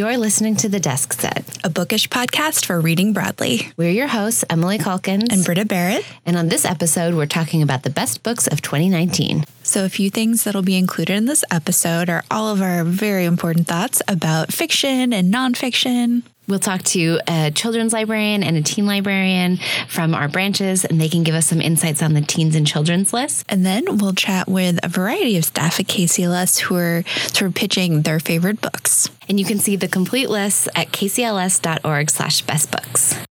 [0.00, 3.70] You're listening to The Desk Set, a bookish podcast for reading broadly.
[3.76, 6.06] We're your hosts, Emily Calkins and Britta Barrett.
[6.24, 9.44] And on this episode, we're talking about the best books of 2019.
[9.62, 13.26] So, a few things that'll be included in this episode are all of our very
[13.26, 16.22] important thoughts about fiction and nonfiction.
[16.50, 21.08] We'll talk to a children's librarian and a teen librarian from our branches, and they
[21.08, 23.46] can give us some insights on the teens and children's list.
[23.48, 27.54] And then we'll chat with a variety of staff at KCLS who are sort of
[27.54, 29.08] pitching their favorite books.
[29.28, 33.24] And you can see the complete list at kcls.org slash bestbooks.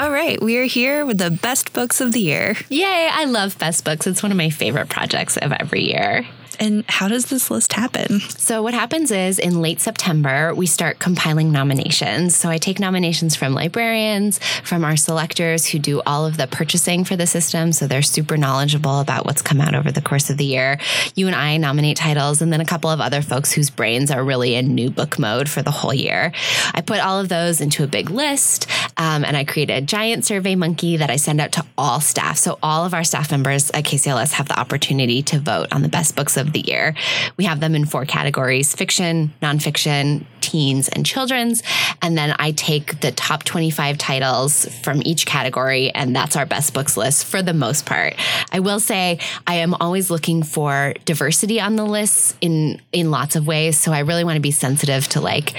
[0.00, 2.54] All right, we are here with the best books of the year.
[2.68, 4.06] Yay, I love best books.
[4.06, 6.24] It's one of my favorite projects of every year.
[6.58, 8.20] And how does this list happen?
[8.20, 12.34] So, what happens is in late September, we start compiling nominations.
[12.34, 17.04] So, I take nominations from librarians, from our selectors who do all of the purchasing
[17.04, 17.72] for the system.
[17.72, 20.78] So, they're super knowledgeable about what's come out over the course of the year.
[21.14, 24.24] You and I nominate titles, and then a couple of other folks whose brains are
[24.24, 26.32] really in new book mode for the whole year.
[26.74, 30.24] I put all of those into a big list, um, and I create a giant
[30.24, 32.36] survey monkey that I send out to all staff.
[32.36, 35.88] So, all of our staff members at KCLS have the opportunity to vote on the
[35.88, 36.94] best books of of the year.
[37.36, 41.62] We have them in four categories fiction, nonfiction, teens, and children's.
[42.02, 46.74] And then I take the top 25 titles from each category, and that's our best
[46.74, 48.14] books list for the most part.
[48.52, 53.36] I will say I am always looking for diversity on the lists in in lots
[53.36, 53.78] of ways.
[53.78, 55.50] So I really want to be sensitive to like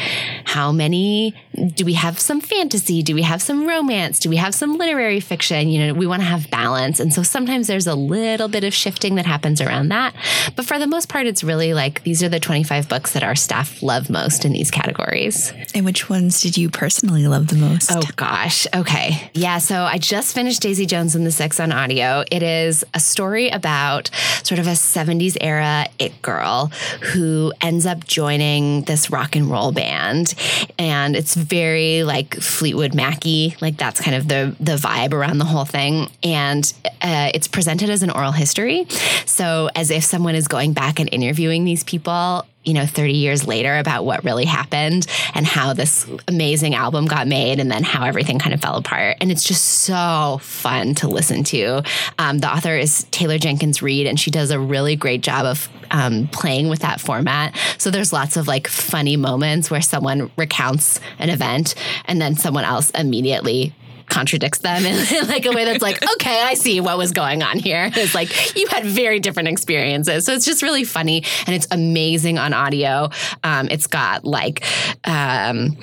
[0.46, 1.36] how many
[1.76, 3.04] do we have some fantasy?
[3.04, 4.20] Do we have some romance?
[4.20, 5.70] Do we have some literary fiction?
[5.70, 7.00] You know, we want to have balance.
[7.00, 10.14] And so sometimes there's a little bit of shifting that happens around that.
[10.56, 13.36] But for the most part, it's really like these are the 25 books that our
[13.36, 15.54] staff love most in these categories.
[15.74, 17.92] And which ones did you personally love the most?
[17.92, 18.68] Oh, gosh.
[18.76, 19.30] Okay.
[19.34, 19.60] Yeah.
[19.60, 22.24] So I just finished Daisy Jones and the Six on audio.
[22.32, 24.10] It is a story about
[24.44, 26.68] sort of a 70s era it girl
[27.14, 30.34] who ends up joining this rock and roll band.
[30.78, 33.56] And it's very like Fleetwood Mackie.
[33.62, 36.10] Like that's kind of the, the vibe around the whole thing.
[36.24, 38.88] And uh, it's presented as an oral history.
[39.26, 43.48] So as if someone is going back and interviewing these people you know 30 years
[43.48, 48.06] later about what really happened and how this amazing album got made and then how
[48.06, 49.18] everything kind of fell apart.
[49.22, 51.84] And it's just so fun to listen to.
[52.18, 55.70] Um, the author is taylor jenkins reid and she does a really great job of
[55.92, 57.56] um, playing with that format.
[57.78, 61.76] So there's lots of like funny moments where someone recounts an event
[62.06, 63.74] and then someone else immediately
[64.10, 67.60] contradicts them in, like a way that's like, okay, I see what was going on
[67.60, 67.92] here.
[68.00, 70.26] It's like you had very different experiences.
[70.26, 73.10] So it's just really funny and it's amazing on audio.
[73.44, 74.64] Um, it's got like,
[75.04, 75.78] um,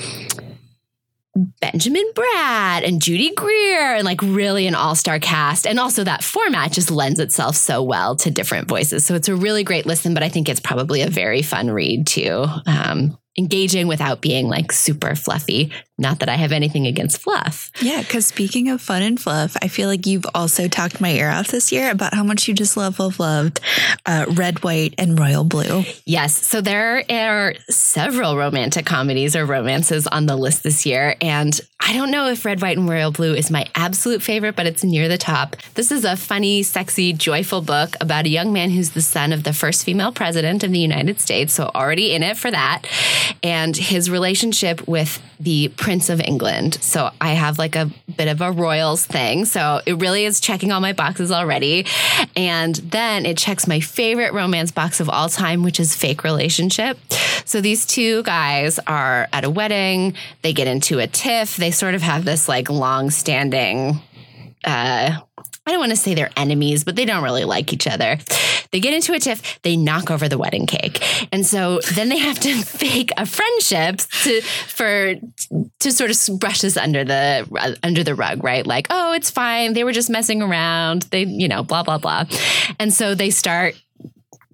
[1.60, 6.72] Benjamin Bratt and Judy Greer and like really an all-star cast and also that format
[6.72, 10.22] just lends itself so well to different voices so it's a really great listen but
[10.22, 15.14] I think it's probably a very fun read too um, engaging without being like super
[15.14, 15.72] fluffy.
[15.98, 17.70] Not that I have anything against fluff.
[17.80, 21.30] Yeah, because speaking of fun and fluff, I feel like you've also talked my ear
[21.30, 23.60] off this year about how much you just love, love, loved
[24.04, 25.84] uh, Red, White, and Royal Blue.
[26.04, 26.47] Yes.
[26.47, 31.16] So there are several romantic comedies or romances on the list this year.
[31.22, 34.66] And I don't know if Red, White, and Royal Blue is my absolute favorite, but
[34.66, 35.56] it's near the top.
[35.74, 39.44] This is a funny, sexy, joyful book about a young man who's the son of
[39.44, 41.54] the first female president of the United States.
[41.54, 42.86] So already in it for that
[43.42, 46.78] and his relationship with the Prince of England.
[46.81, 49.44] So I have like a bit of a royals thing.
[49.44, 51.86] So it really is checking all my boxes already.
[52.34, 56.98] And then it checks my favorite romance box of all time, which is fake relationship.
[57.44, 61.94] So these two guys are at a wedding, they get into a tiff, they sort
[61.94, 64.00] of have this like long standing
[64.65, 65.20] uh,
[65.66, 68.19] I don't want to say they're enemies, but they don't really like each other.
[68.71, 71.03] They get into a tiff, they knock over the wedding cake.
[71.32, 75.15] And so then they have to fake a friendship to for
[75.80, 78.66] to sort of brush this under the under the rug, right?
[78.66, 79.72] Like, oh, it's fine.
[79.72, 81.03] They were just messing around.
[81.10, 82.24] They, you know, blah blah blah.
[82.78, 83.74] And so they start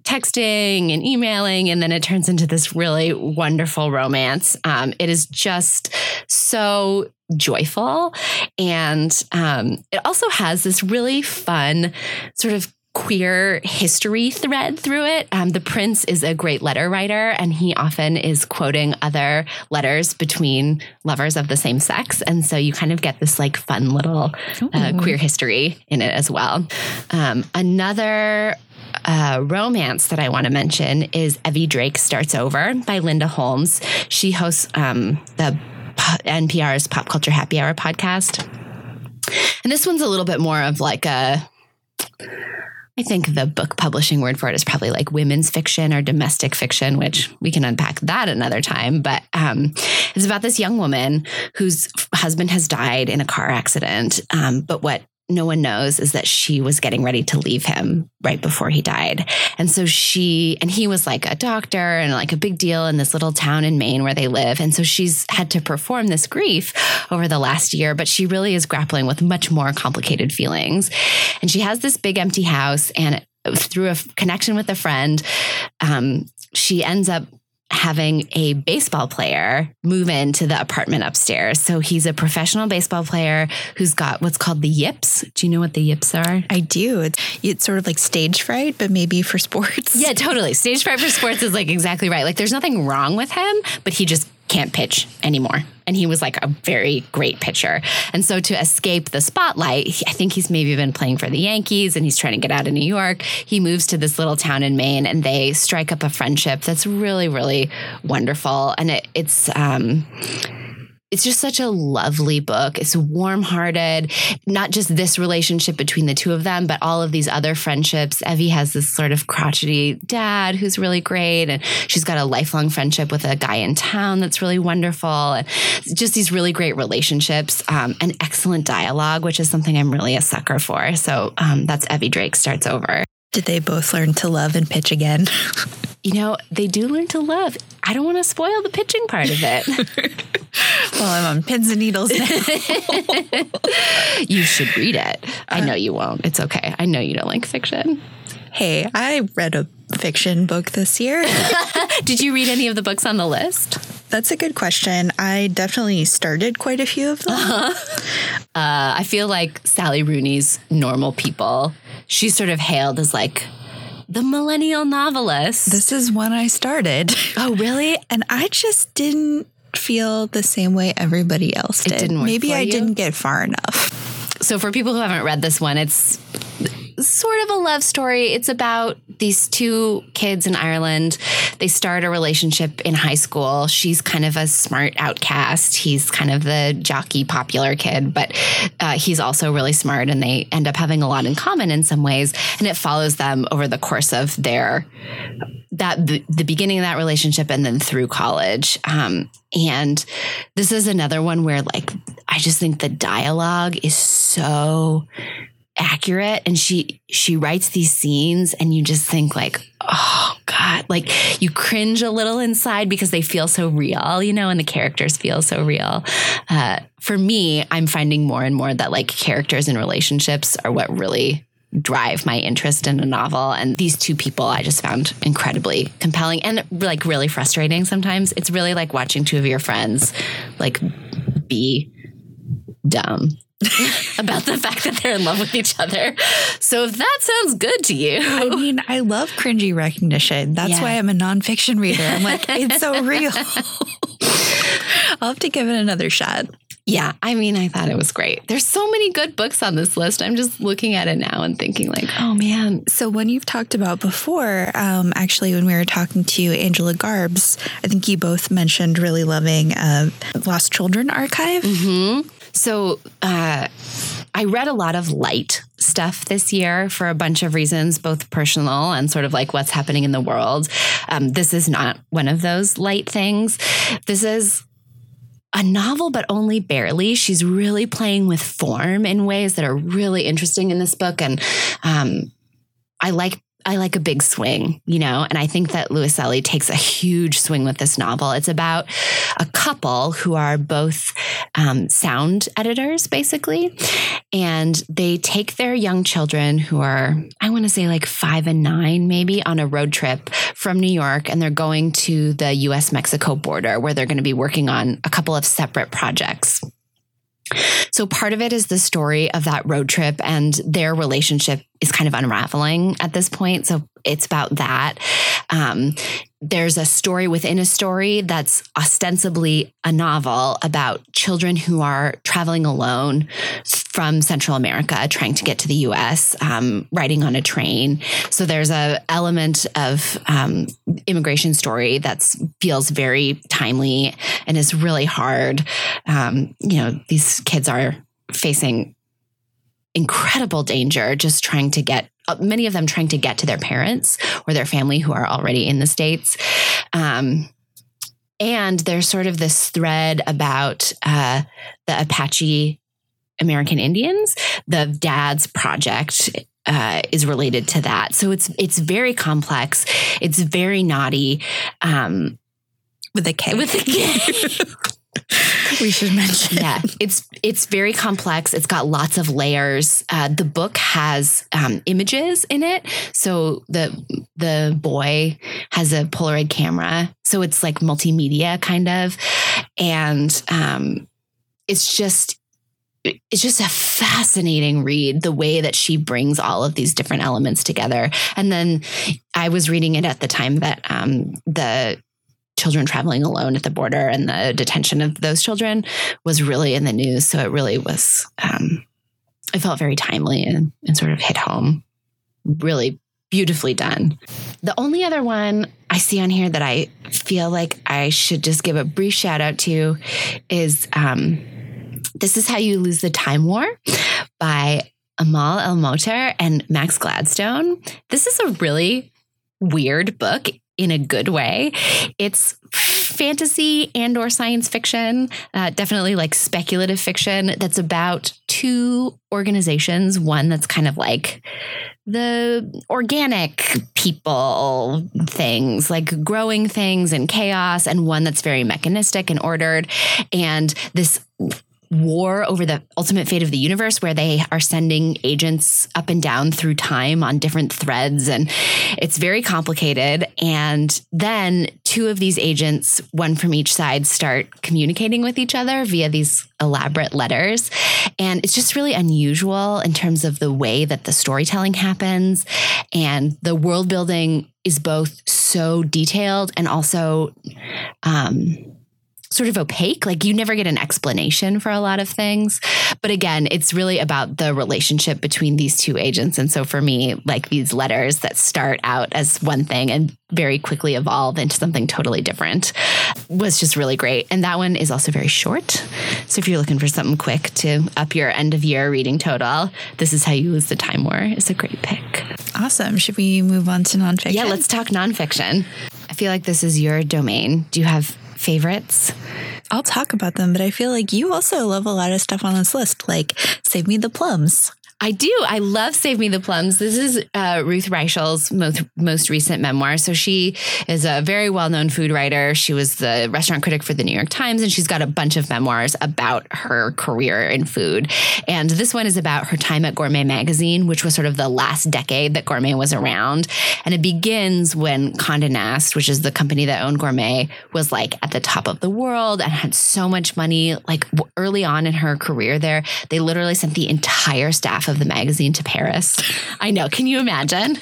[0.03, 4.57] texting and emailing, and then it turns into this really wonderful romance.
[4.63, 5.93] Um, it is just
[6.27, 8.13] so joyful.
[8.57, 11.93] And um, it also has this really fun
[12.35, 15.27] sort of queer history thread through it.
[15.31, 20.13] Um, the prince is a great letter writer, and he often is quoting other letters
[20.13, 22.21] between lovers of the same sex.
[22.21, 24.31] And so you kind of get this like fun little
[24.73, 26.67] uh, queer history in it as well.
[27.09, 28.55] Um, another
[29.05, 33.81] uh, romance that I want to mention is Evie Drake Starts Over by Linda Holmes.
[34.09, 35.57] She hosts um, the
[35.97, 38.47] NPR's Pop Culture Happy Hour podcast.
[39.63, 41.49] And this one's a little bit more of like a
[42.95, 46.53] I think the book publishing word for it is probably like women's fiction or domestic
[46.53, 49.01] fiction, which we can unpack that another time.
[49.01, 49.73] But um,
[50.13, 51.25] it's about this young woman
[51.55, 54.21] whose husband has died in a car accident.
[54.31, 58.09] Um, but what no one knows is that she was getting ready to leave him
[58.23, 59.29] right before he died.
[59.57, 62.97] And so she, and he was like a doctor and like a big deal in
[62.97, 64.59] this little town in Maine where they live.
[64.59, 66.73] And so she's had to perform this grief
[67.09, 70.91] over the last year, but she really is grappling with much more complicated feelings.
[71.41, 73.25] And she has this big empty house and
[73.55, 75.21] through a connection with a friend,
[75.81, 77.23] um, she ends up
[77.73, 81.59] having a baseball player move into the apartment upstairs.
[81.59, 83.47] So he's a professional baseball player
[83.77, 85.25] who's got what's called the yips.
[85.33, 86.43] Do you know what the yips are?
[86.49, 87.01] I do.
[87.01, 89.95] It's, it's sort of like stage fright, but maybe for sports.
[89.95, 90.53] Yeah, totally.
[90.53, 92.23] Stage fright for sports is like exactly right.
[92.23, 95.63] Like there's nothing wrong with him, but he just can't pitch anymore.
[95.85, 97.81] And he was like a very great pitcher.
[98.13, 101.95] And so to escape the spotlight, I think he's maybe been playing for the Yankees
[101.95, 103.21] and he's trying to get out of New York.
[103.21, 106.85] He moves to this little town in Maine and they strike up a friendship that's
[106.85, 107.69] really, really
[108.03, 108.75] wonderful.
[108.77, 110.05] And it, it's, um,
[111.13, 112.79] it's just such a lovely book.
[112.79, 114.11] It's warm hearted,
[114.47, 118.23] not just this relationship between the two of them, but all of these other friendships.
[118.27, 121.51] Evie has this sort of crotchety dad who's really great.
[121.51, 125.33] And she's got a lifelong friendship with a guy in town that's really wonderful.
[125.33, 125.47] And
[125.93, 130.21] just these really great relationships um, and excellent dialogue, which is something I'm really a
[130.21, 130.95] sucker for.
[130.95, 133.03] So um, that's Evie Drake starts over.
[133.33, 135.27] Did they both learn to love and pitch again?
[136.03, 137.57] you know, they do learn to love.
[137.81, 139.67] I don't want to spoil the pitching part of it.
[140.93, 142.25] well, I'm on pins and needles now.
[144.27, 145.25] you should read it.
[145.47, 146.25] I know you won't.
[146.25, 146.75] It's okay.
[146.77, 148.01] I know you don't like fiction.
[148.51, 149.65] Hey, I read a
[149.97, 151.23] fiction book this year.
[152.03, 153.79] Did you read any of the books on the list?
[154.09, 155.11] That's a good question.
[155.17, 157.33] I definitely started quite a few of them.
[157.33, 158.39] Uh-huh.
[158.55, 161.73] Uh, I feel like Sally Rooney's Normal People,
[162.07, 163.45] she's sort of hailed as like
[164.09, 165.71] the millennial novelist.
[165.71, 167.13] This is when I started.
[167.37, 167.97] Oh, really?
[168.11, 171.93] And I just didn't feel the same way everybody else did.
[171.93, 172.71] It didn't Maybe I you?
[172.71, 174.39] didn't get far enough.
[174.41, 176.19] So, for people who haven't read this one, it's
[177.07, 178.33] sort of a love story.
[178.33, 181.17] It's about these two kids in Ireland.
[181.59, 183.67] They start a relationship in high school.
[183.67, 185.75] She's kind of a smart outcast.
[185.75, 188.37] He's kind of the jockey, popular kid, but
[188.79, 191.83] uh, he's also really smart, and they end up having a lot in common in
[191.83, 192.33] some ways.
[192.59, 194.85] And it follows them over the course of their
[195.73, 198.77] that the, beginning of that relationship and then through college.
[198.83, 200.03] Um, and
[200.55, 201.91] this is another one where, like,
[202.27, 205.07] I just think the dialogue is so
[205.77, 206.43] accurate.
[206.45, 211.49] And she she writes these scenes and you just think like oh god like you
[211.49, 215.41] cringe a little inside because they feel so real you know and the characters feel
[215.41, 216.03] so real.
[216.49, 220.89] Uh, for me i'm finding more and more that like characters and relationships are what
[220.95, 221.45] really
[221.81, 223.51] drive my interest in a novel.
[223.51, 228.31] And these two people i just found incredibly compelling and like really frustrating sometimes.
[228.37, 230.13] It's really like watching two of your friends
[230.59, 230.79] like
[231.47, 231.91] be
[232.87, 233.29] dumb
[234.17, 236.15] about the fact that they're in love with each other.
[236.59, 238.19] So if that sounds good to you.
[238.21, 240.53] I mean, I love cringy recognition.
[240.53, 240.81] That's yeah.
[240.81, 242.03] why I'm a nonfiction reader.
[242.03, 243.31] I'm like, it's so real.
[245.21, 246.45] I'll have to give it another shot.
[246.85, 248.45] Yeah, I mean, I thought it was great.
[248.47, 250.21] There's so many good books on this list.
[250.21, 252.85] I'm just looking at it now and thinking, like, oh man.
[252.87, 257.57] So, when you've talked about before, um, actually, when we were talking to Angela Garbes,
[257.85, 260.09] I think you both mentioned really loving uh,
[260.45, 261.63] Lost Children Archive.
[261.63, 262.27] Mm-hmm.
[262.53, 263.67] So uh,
[264.35, 268.29] I read a lot of light stuff this year for a bunch of reasons, both
[268.29, 270.69] personal and sort of like what's happening in the world.
[271.09, 273.57] Um, this is not one of those light things.
[274.05, 274.63] This is
[275.53, 277.13] a novel, but only barely.
[277.13, 281.21] She's really playing with form in ways that are really interesting in this book.
[281.21, 281.41] And
[281.83, 282.31] um,
[282.99, 286.69] I like I like a big swing, you know, and I think that Luiselli takes
[286.69, 288.31] a huge swing with this novel.
[288.31, 288.85] It's about
[289.37, 291.13] a couple who are both
[291.55, 293.77] um, sound editors, basically,
[294.31, 298.63] and they take their young children who are, I want to say like five and
[298.63, 302.91] nine, maybe, on a road trip from New York, and they're going to the US
[302.91, 306.61] Mexico border where they're going to be working on a couple of separate projects.
[307.91, 311.91] So part of it is the story of that road trip and their relationship is
[311.91, 313.67] kind of unraveling at this point.
[313.67, 314.95] So it's about that.
[315.49, 315.95] Um,
[316.43, 322.65] there's a story within a story that's ostensibly a novel about children who are traveling
[322.65, 323.29] alone
[323.65, 328.01] from Central America, trying to get to the U.S., um, riding on a train.
[328.29, 330.67] So there's a element of um,
[331.07, 332.23] immigration story that
[332.59, 334.13] feels very timely
[334.45, 335.65] and is really hard.
[336.07, 337.95] Um, you know, these kids are
[338.33, 338.95] facing
[339.95, 344.17] incredible danger just trying to get many of them trying to get to their parents
[344.47, 346.37] or their family who are already in the states
[346.93, 347.49] um,
[348.39, 351.43] and there's sort of this thread about uh,
[351.87, 352.79] the apache
[353.41, 354.35] american indians
[354.67, 356.29] the dad's project
[356.65, 359.85] uh, is related to that so it's it's very complex
[360.21, 361.41] it's very knotty
[361.81, 362.37] um,
[363.15, 363.53] with a K.
[363.53, 364.65] with a K.
[365.81, 366.57] we should mention.
[366.57, 368.53] yeah, it's it's very complex.
[368.53, 370.03] It's got lots of layers.
[370.09, 375.37] Uh, the book has um, images in it, so the the boy
[375.71, 379.17] has a Polaroid camera, so it's like multimedia kind of,
[379.77, 381.07] and um,
[381.67, 382.39] it's just
[383.03, 387.61] it's just a fascinating read the way that she brings all of these different elements
[387.61, 388.81] together and then
[389.35, 392.01] i was reading it at the time that um, the
[392.57, 395.85] children traveling alone at the border and the detention of those children
[396.23, 397.25] was really in the news.
[397.25, 398.85] So it really was, um,
[399.53, 401.83] it felt very timely and, and sort of hit home.
[402.45, 402.99] Really
[403.31, 404.19] beautifully done.
[404.61, 408.63] The only other one I see on here that I feel like I should just
[408.63, 409.97] give a brief shout out to
[410.49, 411.43] is um,
[412.13, 413.65] This Is How You Lose the Time War
[414.39, 417.81] by Amal El-Mohtar and Max Gladstone.
[418.09, 419.11] This is a really
[419.59, 421.71] weird book in a good way.
[422.17, 430.19] It's fantasy and or science fiction, uh, definitely like speculative fiction that's about two organizations,
[430.19, 431.45] one that's kind of like
[432.05, 433.63] the organic
[433.95, 439.87] people things, like growing things and chaos, and one that's very mechanistic and ordered.
[440.31, 441.23] And this
[441.93, 446.21] war over the ultimate fate of the universe where they are sending agents up and
[446.21, 448.49] down through time on different threads and
[448.97, 450.25] it's very complicated.
[450.41, 455.85] And then two of these agents one from each side start communicating with each other
[455.85, 457.69] via these elaborate letters.
[458.17, 462.45] And it's just really unusual in terms of the way that the storytelling happens.
[462.93, 467.33] And the world building is both so detailed and also
[468.03, 468.73] um
[469.33, 470.05] sort of opaque.
[470.05, 472.61] Like you never get an explanation for a lot of things.
[473.01, 476.37] But again, it's really about the relationship between these two agents.
[476.37, 480.59] And so for me, like these letters that start out as one thing and very
[480.59, 482.73] quickly evolve into something totally different
[483.29, 484.27] was just really great.
[484.31, 485.83] And that one is also very short.
[486.27, 489.69] So if you're looking for something quick to up your end of year reading total,
[489.97, 491.19] this is how you lose the time war.
[491.19, 492.23] It's a great pick.
[492.55, 492.97] Awesome.
[492.97, 494.33] Should we move on to nonfiction?
[494.33, 495.65] Yeah, let's talk nonfiction.
[496.09, 497.65] I feel like this is your domain.
[497.71, 499.13] Do you have favorites?
[499.71, 502.43] I'll talk about them, but I feel like you also love a lot of stuff
[502.43, 503.33] on this list, like
[503.63, 504.71] Save Me the Plums.
[505.03, 505.29] I do.
[505.45, 506.79] I love Save Me the Plums.
[506.79, 509.97] This is uh, Ruth Reichl's most, most recent memoir.
[509.97, 510.55] So she
[510.87, 512.55] is a very well known food writer.
[512.55, 515.35] She was the restaurant critic for the New York Times, and she's got a bunch
[515.35, 518.13] of memoirs about her career in food.
[518.47, 521.49] And this one is about her time at Gourmet Magazine, which was sort of the
[521.49, 523.49] last decade that Gourmet was around.
[523.83, 528.15] And it begins when Condé Nast, which is the company that owned Gourmet, was like
[528.23, 530.77] at the top of the world and had so much money.
[530.87, 531.05] Like
[531.35, 535.51] early on in her career there, they literally sent the entire staff of the magazine
[535.53, 536.15] to Paris.
[536.61, 536.87] I know.
[536.87, 537.77] Can you imagine?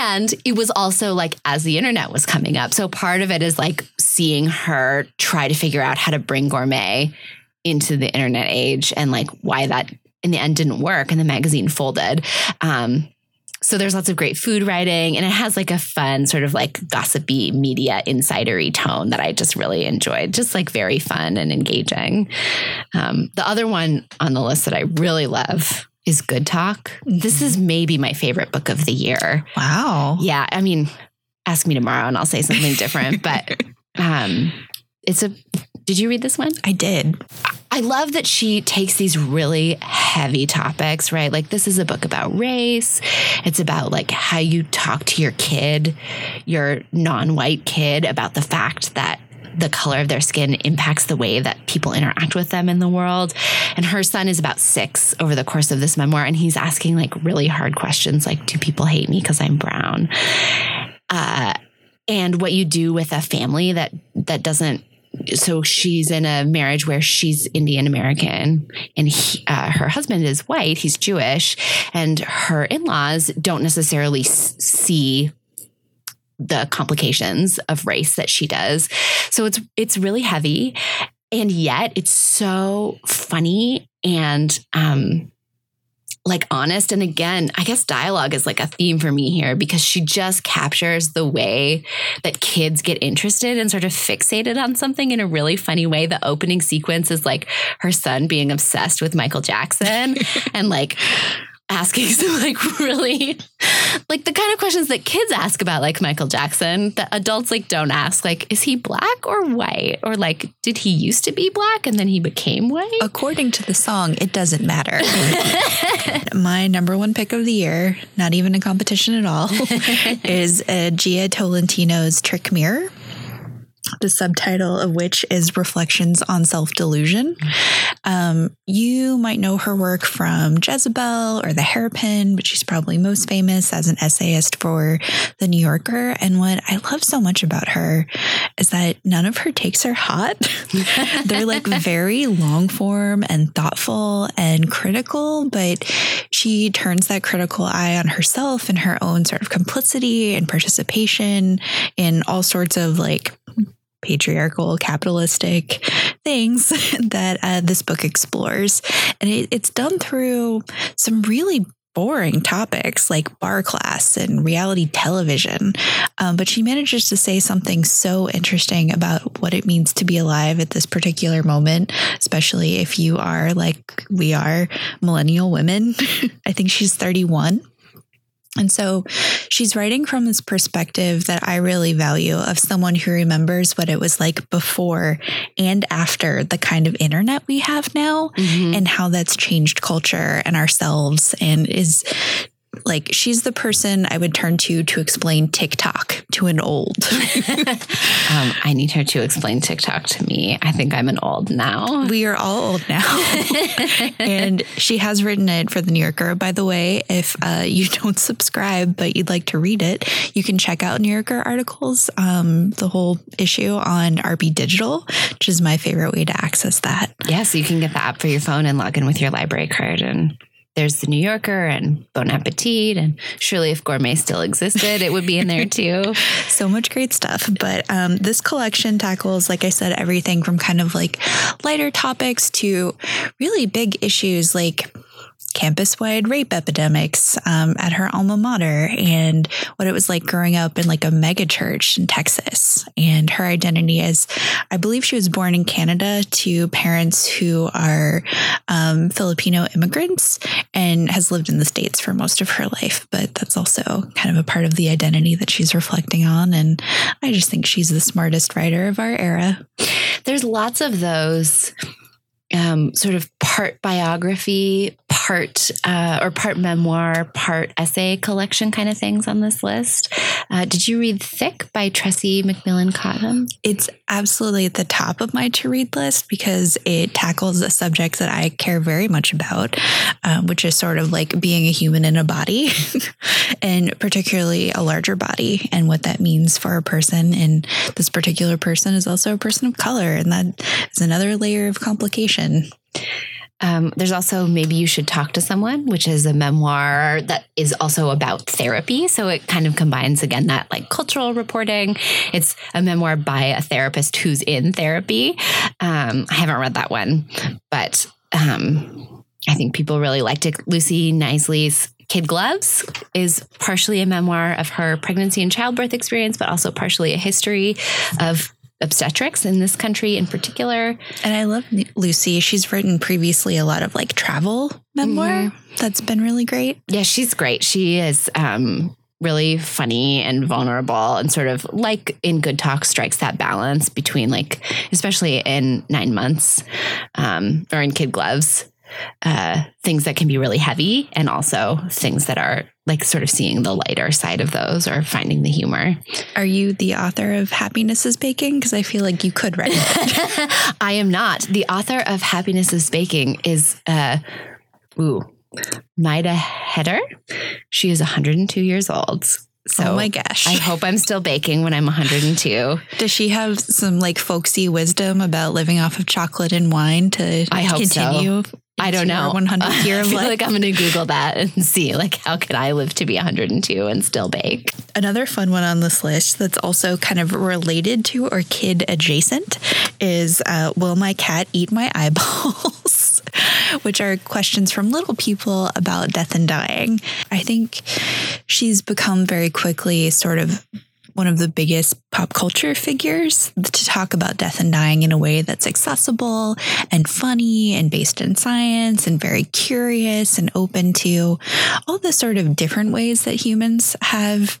[0.00, 2.72] And it was also like as the internet was coming up.
[2.72, 6.48] So part of it is like seeing her try to figure out how to bring
[6.48, 7.12] gourmet
[7.64, 11.24] into the internet age and like why that in the end didn't work and the
[11.24, 12.24] magazine folded.
[12.60, 13.08] Um,
[13.62, 16.52] so there's lots of great food writing and it has like a fun sort of
[16.52, 20.34] like gossipy media insidery tone that I just really enjoyed.
[20.34, 22.28] Just like very fun and engaging.
[22.94, 26.90] Um, the other one on the list that I really love is Good Talk.
[27.06, 27.18] Mm-hmm.
[27.18, 27.66] This is mm-hmm.
[27.66, 29.46] maybe my favorite book of the year.
[29.56, 30.18] Wow.
[30.20, 30.46] Yeah.
[30.50, 30.88] I mean,
[31.46, 33.62] ask me tomorrow and I'll say something different, but
[33.96, 34.52] um,
[35.06, 35.32] it's a
[35.84, 36.52] did you read this one?
[36.64, 37.22] I did.
[37.70, 41.32] I love that she takes these really heavy topics, right?
[41.32, 43.00] Like this is a book about race.
[43.44, 45.96] It's about like how you talk to your kid,
[46.44, 49.20] your non-white kid about the fact that
[49.56, 52.88] the color of their skin impacts the way that people interact with them in the
[52.88, 53.34] world.
[53.76, 56.96] And her son is about six over the course of this memoir, and he's asking
[56.96, 60.08] like really hard questions like, Do people hate me because I'm brown?
[61.10, 61.54] Uh,
[62.08, 64.84] and what you do with a family that that doesn't
[65.34, 70.48] so she's in a marriage where she's Indian American and he, uh, her husband is
[70.48, 71.56] white, he's Jewish,
[71.92, 75.32] and her in laws don't necessarily see
[76.38, 78.88] the complications of race that she does.
[79.30, 80.74] So it's it's really heavy
[81.30, 85.31] and yet it's so funny and um
[86.24, 86.92] like honest.
[86.92, 90.42] And again i guess dialogue is like a theme for me here because she just
[90.44, 91.84] captures the way
[92.22, 96.06] that kids get interested and sort of fixated on something in a really funny way.
[96.06, 97.48] The opening sequence is like
[97.80, 100.16] her son being obsessed with michael jackson
[100.54, 100.96] and like
[101.72, 103.38] asking some like really
[104.08, 107.68] like the kind of questions that kids ask about like Michael Jackson that adults like
[107.68, 109.98] don't ask like is he black or white?
[110.02, 112.98] Or like did he used to be black and then he became white?
[113.00, 115.00] According to the song it doesn't matter.
[116.36, 119.48] My number one pick of the year not even a competition at all
[120.24, 122.90] is uh, Jia Tolentino's Trick Mirror
[124.00, 127.36] the subtitle of which is Reflections on Self Delusion.
[128.04, 133.28] Um, you might know her work from Jezebel or The Hairpin, but she's probably most
[133.28, 134.98] famous as an essayist for
[135.38, 136.16] The New Yorker.
[136.20, 138.06] And what I love so much about her
[138.58, 140.38] is that none of her takes are hot.
[141.26, 145.84] They're like very long form and thoughtful and critical, but
[146.30, 151.60] she turns that critical eye on herself and her own sort of complicity and participation
[151.96, 153.32] in all sorts of like
[154.02, 155.84] patriarchal, capitalistic
[156.24, 156.68] things
[157.00, 158.82] that uh, this book explores.
[159.20, 160.62] And it, it's done through
[160.96, 165.74] some really boring topics like barre class and reality television.
[166.18, 170.18] Um, but she manages to say something so interesting about what it means to be
[170.18, 174.68] alive at this particular moment, especially if you are like we are
[175.00, 175.94] millennial women.
[176.46, 177.60] I think she's 31.
[178.58, 179.04] And so
[179.48, 183.98] she's writing from this perspective that I really value of someone who remembers what it
[183.98, 185.18] was like before
[185.56, 188.74] and after the kind of internet we have now mm-hmm.
[188.74, 192.04] and how that's changed culture and ourselves and is
[192.86, 196.96] like she's the person I would turn to to explain TikTok to an old.
[197.48, 200.58] um, I need her to explain TikTok to me.
[200.62, 202.06] I think I'm an old now.
[202.06, 203.04] We are all old now.
[204.18, 206.34] and she has written it for the New Yorker.
[206.34, 210.42] By the way, if uh, you don't subscribe but you'd like to read it, you
[210.42, 215.60] can check out New Yorker articles, um, the whole issue on RB Digital, which is
[215.60, 217.12] my favorite way to access that.
[217.24, 219.20] Yes, yeah, so you can get the app for your phone and log in with
[219.20, 220.38] your library card and
[220.74, 225.26] there's the New Yorker and Bon Appetit, and surely if Gourmet still existed, it would
[225.26, 226.14] be in there too.
[226.48, 227.48] so much great stuff.
[227.60, 231.18] But um, this collection tackles, like I said, everything from kind of like
[231.64, 232.96] lighter topics to
[233.38, 234.94] really big issues like
[235.54, 240.56] campus wide rape epidemics um, at her alma mater and what it was like growing
[240.56, 242.88] up in like a mega church in Texas.
[242.96, 244.26] And her identity as,
[244.70, 248.22] I believe she was born in Canada to parents who are
[248.68, 250.38] um, Filipino immigrants
[250.72, 253.06] and has lived in the States for most of her life.
[253.10, 253.82] But that's also
[254.14, 256.54] kind of a part of the identity that she's reflecting on.
[256.54, 256.82] And
[257.22, 259.66] I just think she's the smartest writer of our era.
[260.24, 261.74] There's lots of those
[262.54, 268.96] um, sort of part biography, part uh, or part memoir, part essay collection kind of
[268.96, 270.12] things on this list.
[270.48, 273.48] Uh, did you read Thick by Tressie McMillan Cottom?
[273.64, 278.20] It's absolutely at the top of my to read list because it tackles a subject
[278.20, 279.76] that I care very much about,
[280.22, 282.70] um, which is sort of like being a human in a body
[283.62, 287.34] and particularly a larger body and what that means for a person.
[287.34, 291.66] And this particular person is also a person of color, and that is another layer
[291.66, 292.70] of complication.
[293.62, 297.74] Um, there's also Maybe You Should Talk to Someone, which is a memoir that is
[297.80, 299.08] also about therapy.
[299.08, 301.96] So it kind of combines, again, that like cultural reporting.
[302.32, 305.38] It's a memoir by a therapist who's in therapy.
[305.80, 307.28] Um, I haven't read that one,
[307.70, 310.56] but um, I think people really liked it.
[310.66, 316.48] Lucy Knisley's Kid Gloves is partially a memoir of her pregnancy and childbirth experience, but
[316.48, 317.76] also partially a history
[318.20, 320.98] of obstetrics in this country in particular.
[321.24, 321.64] And I love
[321.96, 322.40] Lucy.
[322.40, 325.28] She's written previously a lot of like travel memoir.
[325.28, 325.76] Mm-hmm.
[325.76, 326.82] That's been really great.
[326.88, 327.64] Yeah, she's great.
[327.64, 333.18] She is um, really funny and vulnerable and sort of like in good talk strikes
[333.18, 336.64] that balance between like especially in nine months
[337.14, 338.71] um, or in kid gloves
[339.22, 343.30] uh, things that can be really heavy and also things that are like sort of
[343.30, 345.96] seeing the lighter side of those or finding the humor.
[346.34, 348.58] Are you the author of Happiness is Baking?
[348.58, 350.74] Because I feel like you could write it.
[350.80, 351.42] I am not.
[351.42, 354.18] The author of Happiness is Baking is, uh,
[354.98, 355.22] ooh,
[355.96, 357.00] Maida Heatter.
[357.70, 359.26] She is 102 years old.
[359.68, 360.48] So oh my gosh.
[360.48, 362.78] I hope I'm still baking when I'm 102.
[362.98, 367.46] Does she have some like folksy wisdom about living off of chocolate and wine to
[367.52, 368.58] I hope continue so.
[368.78, 369.30] I don't know.
[369.34, 372.56] 100 year I feel like I'm going to Google that and see like how can
[372.56, 374.70] I live to be 102 and still bake.
[374.94, 379.58] Another fun one on this list that's also kind of related to or kid adjacent
[380.00, 383.22] is uh, Will my cat eat my eyeballs?
[383.82, 387.00] Which are questions from little people about death and dying.
[387.30, 387.80] I think
[388.46, 390.66] she's become very quickly sort of
[391.14, 395.18] one of the biggest pop culture figures to talk about death and dying in a
[395.18, 396.56] way that's accessible
[396.90, 401.38] and funny and based in science and very curious and open to
[401.86, 404.58] all the sort of different ways that humans have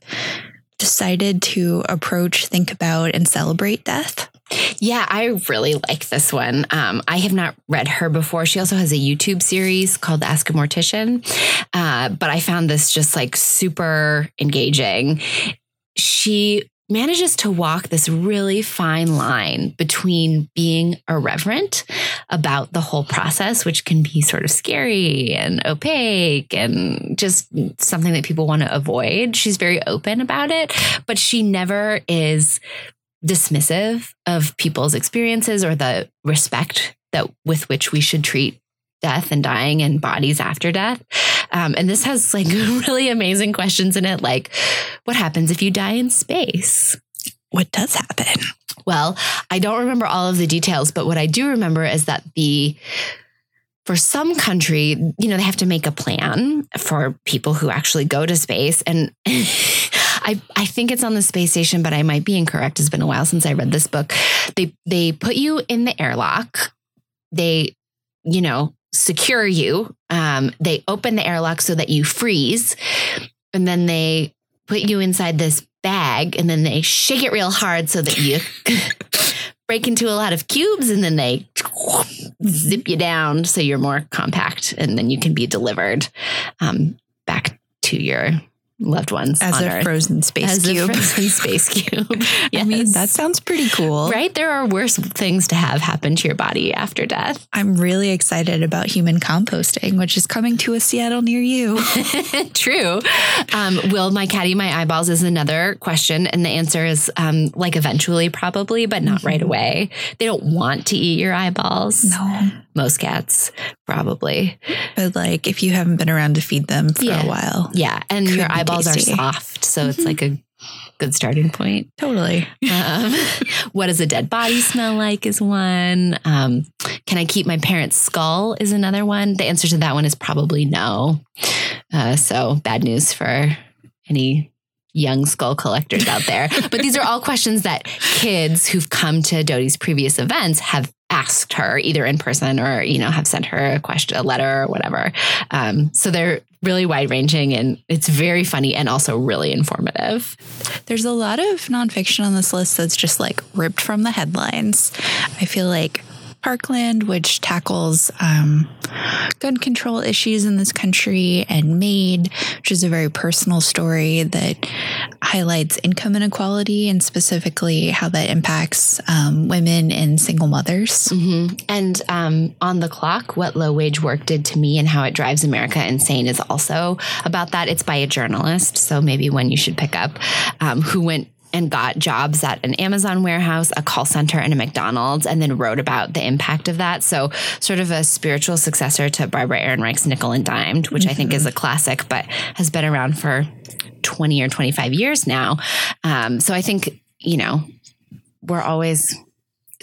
[0.78, 4.28] decided to approach, think about, and celebrate death.
[4.78, 6.66] Yeah, I really like this one.
[6.70, 8.46] Um, I have not read her before.
[8.46, 11.24] She also has a YouTube series called Ask a Mortician.
[11.72, 15.20] Uh, but I found this just like super engaging.
[15.96, 21.84] She manages to walk this really fine line between being irreverent
[22.28, 27.48] about the whole process, which can be sort of scary and opaque and just
[27.80, 29.34] something that people want to avoid.
[29.34, 30.72] She's very open about it,
[31.06, 32.60] but she never is
[33.24, 38.60] dismissive of people's experiences or the respect that with which we should treat
[39.02, 41.02] death and dying and bodies after death.
[41.50, 44.50] Um, and this has like really amazing questions in it, like
[45.04, 46.96] what happens if you die in space?
[47.50, 48.40] What does happen?
[48.86, 49.16] Well,
[49.50, 52.76] I don't remember all of the details, but what I do remember is that the
[53.84, 58.04] for some country, you know, they have to make a plan for people who actually
[58.04, 58.80] go to space.
[58.82, 62.78] And I, I think it's on the space station, but I might be incorrect.
[62.78, 64.12] It's been a while since I read this book.
[64.54, 66.72] They they put you in the airlock.
[67.32, 67.74] They,
[68.22, 69.94] you know, secure you.
[70.10, 72.76] Um, they open the airlock so that you freeze,
[73.52, 74.34] and then they
[74.66, 78.38] put you inside this bag, and then they shake it real hard so that you
[79.66, 81.48] break into a lot of cubes, and then they
[82.46, 86.08] zip you down so you're more compact, and then you can be delivered
[86.60, 88.30] um, back to your
[88.82, 89.82] loved ones As on a Earth.
[89.84, 90.90] frozen space As cube.
[90.90, 92.06] a frozen space cube.
[92.54, 94.10] I mean, that sounds pretty cool.
[94.10, 94.34] right.
[94.34, 97.46] There are worse things to have happen to your body after death.
[97.52, 101.78] I'm really excited about human composting, which is coming to a Seattle near you.
[102.54, 103.00] True.
[103.52, 106.26] Um, will my cat eat my eyeballs is another question.
[106.26, 109.90] And the answer is um, like eventually, probably, but not right away.
[110.18, 112.04] They don't want to eat your eyeballs.
[112.04, 112.50] no.
[112.74, 113.52] Most cats,
[113.86, 114.58] probably.
[114.96, 117.22] But like if you haven't been around to feed them for Yeah.
[117.24, 117.70] a while.
[117.74, 118.02] Yeah.
[118.10, 119.12] And your eyeballs tasty.
[119.12, 119.64] are soft.
[119.64, 120.38] So it's like a
[120.98, 121.88] good starting point.
[121.98, 122.46] Totally.
[122.70, 123.12] Um,
[123.72, 126.18] what does a dead body smell like is one.
[126.24, 126.64] Um,
[127.06, 129.34] can I keep my parents' skull is another one.
[129.34, 131.20] The answer to that one is probably no.
[131.92, 133.56] Uh, so bad news for
[134.08, 134.50] any
[134.94, 136.48] young skull collectors out there.
[136.70, 141.52] but these are all questions that kids who've come to Doughty's previous events have asked
[141.52, 144.66] her either in person or you know have sent her a question a letter or
[144.66, 145.12] whatever
[145.50, 150.36] um, so they're really wide ranging and it's very funny and also really informative
[150.86, 154.92] There's a lot of nonfiction on this list that's just like ripped from the headlines.
[155.40, 156.02] I feel like
[156.42, 158.68] Parkland, which tackles um,
[159.38, 164.56] gun control issues in this country, and Maid, which is a very personal story that
[165.22, 171.08] highlights income inequality and specifically how that impacts um, women and single mothers.
[171.10, 175.04] hmm And um, on the clock, what low wage work did to me and how
[175.04, 177.68] it drives America insane is also about that.
[177.68, 180.18] It's by a journalist, so maybe one you should pick up,
[180.60, 184.56] um, who went and got jobs at an Amazon warehouse, a call center, and a
[184.56, 187.02] McDonald's, and then wrote about the impact of that.
[187.02, 191.32] So, sort of a spiritual successor to Barbara Ehrenreich's Nickel and Dimed, which I think
[191.32, 193.46] is a classic, but has been around for
[194.02, 195.58] 20 or 25 years now.
[196.04, 197.64] Um, so, I think, you know,
[198.42, 199.14] we're always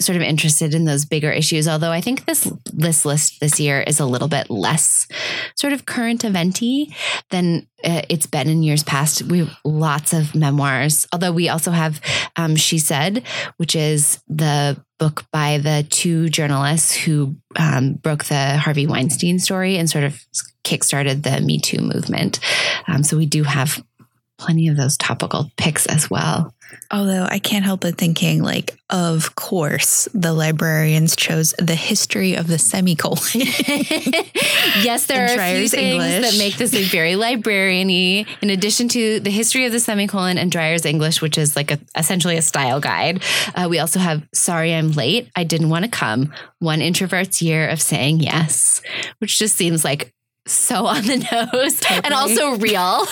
[0.00, 1.68] sort of interested in those bigger issues.
[1.68, 5.06] Although I think this this list this year is a little bit less
[5.54, 6.94] sort of current eventy
[7.30, 9.22] than uh, it's been in years past.
[9.22, 11.06] We have lots of memoirs.
[11.12, 12.00] Although we also have
[12.36, 13.22] um, She Said,
[13.56, 19.78] which is the book by the two journalists who um, broke the Harvey Weinstein story
[19.78, 20.22] and sort of
[20.64, 22.38] kickstarted the Me Too movement.
[22.86, 23.82] Um, so we do have
[24.40, 26.54] plenty of those topical picks as well.
[26.90, 32.46] Although I can't help but thinking, like, of course, the librarians chose the history of
[32.46, 33.18] the semicolon.
[34.82, 36.30] yes, there are a few things English.
[36.30, 38.26] that make this a very librarian-y.
[38.40, 41.78] In addition to the history of the semicolon and Dreyer's English, which is like a
[41.96, 43.22] essentially a style guide,
[43.54, 45.28] uh, we also have "Sorry I'm late.
[45.36, 48.80] I didn't want to come." One introvert's year of saying yes,
[49.18, 50.12] which just seems like
[50.46, 53.06] so on the nose and also real.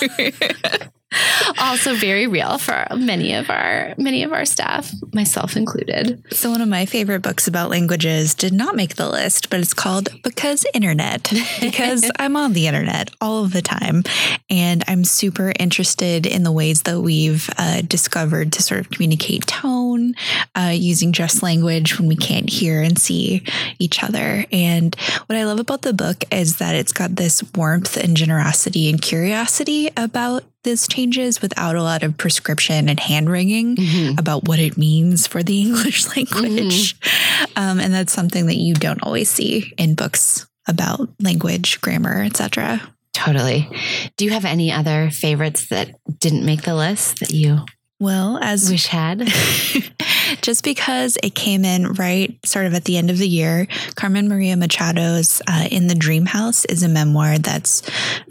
[1.58, 6.22] also very real for many of our many of our staff, myself included.
[6.32, 9.74] So one of my favorite books about languages did not make the list, but it's
[9.74, 14.02] called Because Internet because I'm on the internet all of the time
[14.50, 19.46] and I'm super interested in the ways that we've uh, discovered to sort of communicate
[19.46, 20.14] tone
[20.54, 23.42] uh, using just language when we can't hear and see
[23.78, 24.44] each other.
[24.52, 24.94] And
[25.26, 29.00] what I love about the book is that it's got this warmth and generosity and
[29.00, 34.18] curiosity about this changes without a lot of prescription and hand wringing mm-hmm.
[34.18, 36.98] about what it means for the English language.
[36.98, 37.52] Mm-hmm.
[37.56, 42.82] Um, and that's something that you don't always see in books about language, grammar, etc.
[43.12, 43.68] Totally.
[44.16, 45.90] Do you have any other favorites that
[46.20, 47.64] didn't make the list that you
[48.00, 49.20] well, as wish had,
[50.40, 54.28] just because it came in right sort of at the end of the year, Carmen
[54.28, 57.82] Maria Machado's uh, In the Dream House is a memoir that's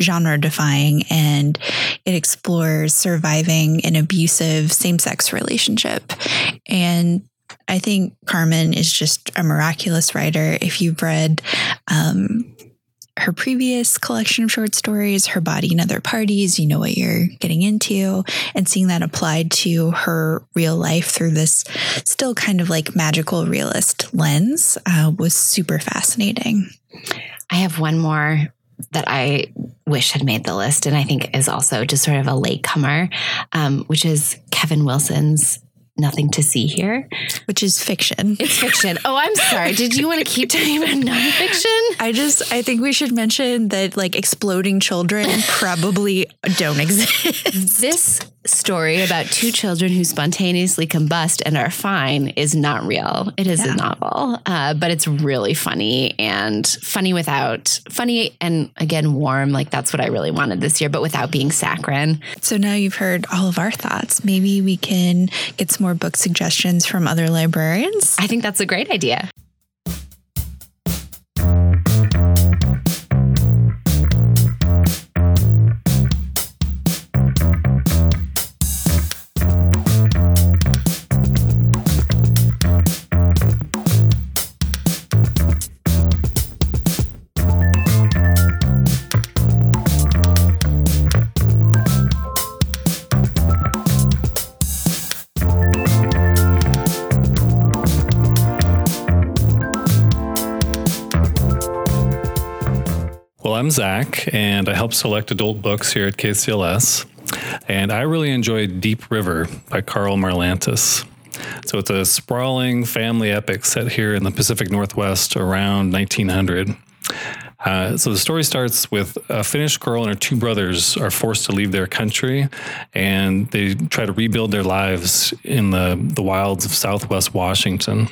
[0.01, 1.57] genre defying and
[2.05, 6.13] it explores surviving an abusive same sex relationship.
[6.67, 7.27] And
[7.67, 10.57] I think Carmen is just a miraculous writer.
[10.61, 11.41] If you've read,
[11.89, 12.55] um,
[13.17, 17.27] her previous collection of short stories, Her Body and Other Parties, you know what you're
[17.39, 18.23] getting into,
[18.55, 21.63] and seeing that applied to her real life through this
[22.05, 26.69] still kind of like magical realist lens uh, was super fascinating.
[27.49, 28.53] I have one more
[28.91, 29.51] that I
[29.87, 33.09] wish had made the list, and I think is also just sort of a latecomer,
[33.51, 35.59] um, which is Kevin Wilson's
[35.99, 37.07] nothing to see here.
[37.45, 38.37] Which is fiction.
[38.39, 38.97] It's fiction.
[39.05, 39.73] Oh, I'm sorry.
[39.73, 41.79] Did you want to keep talking about nonfiction?
[41.99, 47.81] I just, I think we should mention that like exploding children probably don't exist.
[47.81, 53.31] This story about two children who spontaneously combust and are fine is not real.
[53.37, 53.73] It is yeah.
[53.73, 59.51] a novel, uh, but it's really funny and funny without funny and again warm.
[59.51, 62.21] Like that's what I really wanted this year, but without being saccharine.
[62.41, 64.23] So now you've heard all of our thoughts.
[64.23, 68.17] Maybe we can get some more book suggestions from other librarians.
[68.19, 69.29] I think that's a great idea.
[103.57, 107.07] I'm Zach, and I help select adult books here at KCLS.
[107.67, 111.03] And I really enjoyed Deep River by Karl Marlantes.
[111.65, 116.77] So it's a sprawling family epic set here in the Pacific Northwest around 1900.
[117.65, 121.45] Uh, so the story starts with a Finnish girl and her two brothers are forced
[121.47, 122.47] to leave their country,
[122.93, 128.07] and they try to rebuild their lives in the, the wilds of Southwest Washington.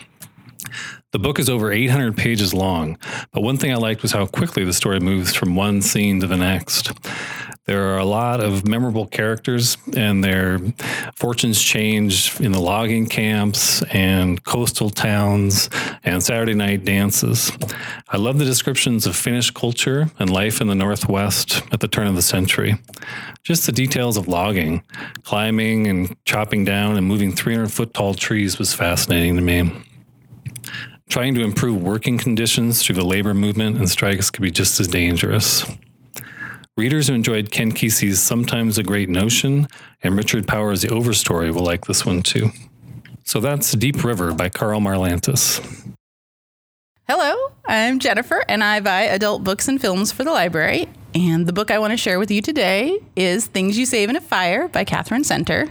[1.16, 2.98] The book is over 800 pages long,
[3.32, 6.28] but one thing I liked was how quickly the story moves from one scene to
[6.28, 6.92] the next.
[7.68, 10.60] There are a lot of memorable characters, and their
[11.16, 15.70] fortunes change in the logging camps and coastal towns
[16.04, 17.50] and Saturday night dances.
[18.10, 22.08] I love the descriptions of Finnish culture and life in the Northwest at the turn
[22.08, 22.76] of the century.
[23.42, 24.84] Just the details of logging,
[25.24, 29.72] climbing and chopping down and moving 300 foot tall trees was fascinating to me.
[31.10, 34.88] Trying to improve working conditions through the labor movement and strikes could be just as
[34.88, 35.66] dangerous.
[36.78, 39.68] Readers who enjoyed Ken Kesey's Sometimes a Great Notion
[40.04, 42.50] and Richard Powers' The Overstory will like this one too.
[43.24, 45.62] So that's Deep River by Karl Marlantes.
[47.08, 50.90] Hello, I'm Jennifer, and I buy adult books and films for the library.
[51.16, 54.18] And the book I want to share with you today is Things You Save in
[54.18, 55.70] a Fire by Katherine Center.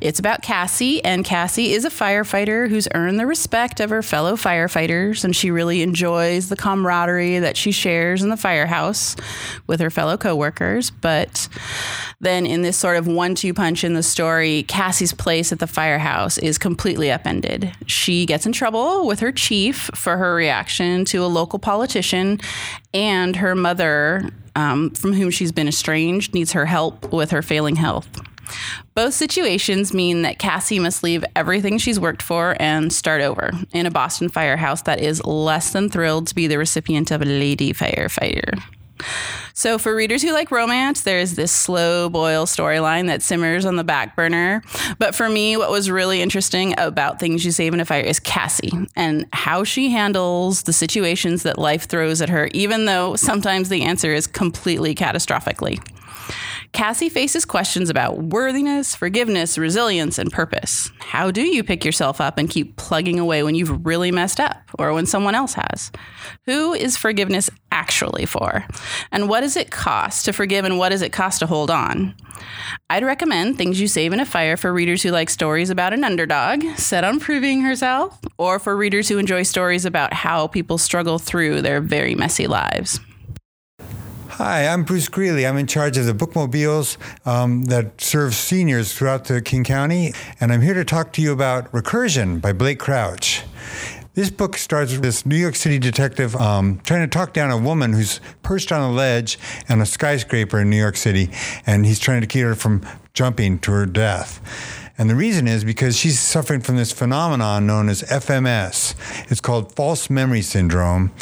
[0.00, 4.36] It's about Cassie, and Cassie is a firefighter who's earned the respect of her fellow
[4.36, 9.16] firefighters, and she really enjoys the camaraderie that she shares in the firehouse
[9.66, 10.90] with her fellow coworkers.
[10.90, 11.46] But
[12.18, 15.66] then, in this sort of one two punch in the story, Cassie's place at the
[15.66, 17.70] firehouse is completely upended.
[17.84, 22.40] She gets in trouble with her chief for her reaction to a local politician,
[22.94, 27.76] and her mother um, from whom she's been estranged needs her help with her failing
[27.76, 28.08] health.
[28.94, 33.86] Both situations mean that Cassie must leave everything she's worked for and start over in
[33.86, 37.72] a Boston firehouse that is less than thrilled to be the recipient of a lady
[37.72, 38.60] firefighter.
[39.54, 43.84] So, for readers who like romance, there's this slow boil storyline that simmers on the
[43.84, 44.62] back burner.
[44.98, 48.20] But for me, what was really interesting about Things You Save in a Fire is
[48.20, 53.68] Cassie and how she handles the situations that life throws at her, even though sometimes
[53.68, 55.80] the answer is completely catastrophically.
[56.72, 60.90] Cassie faces questions about worthiness, forgiveness, resilience, and purpose.
[60.98, 64.56] How do you pick yourself up and keep plugging away when you've really messed up
[64.78, 65.90] or when someone else has?
[66.44, 68.64] Who is forgiveness actually for?
[69.12, 72.14] And what does it cost to forgive and what does it cost to hold on?
[72.90, 76.04] I'd recommend Things You Save in a Fire for readers who like stories about an
[76.04, 81.18] underdog set on proving herself, or for readers who enjoy stories about how people struggle
[81.18, 83.00] through their very messy lives.
[84.36, 85.46] Hi, I'm Bruce Greeley.
[85.46, 90.52] I'm in charge of the bookmobiles um, that serve seniors throughout the King County, and
[90.52, 93.44] I'm here to talk to you about Recursion by Blake Crouch.
[94.12, 97.56] This book starts with this New York City detective um, trying to talk down a
[97.56, 99.38] woman who's perched on a ledge
[99.70, 101.30] on a skyscraper in New York City,
[101.64, 104.42] and he's trying to keep her from jumping to her death.
[104.98, 108.94] And the reason is because she's suffering from this phenomenon known as FMS.
[109.30, 111.12] It's called false memory syndrome.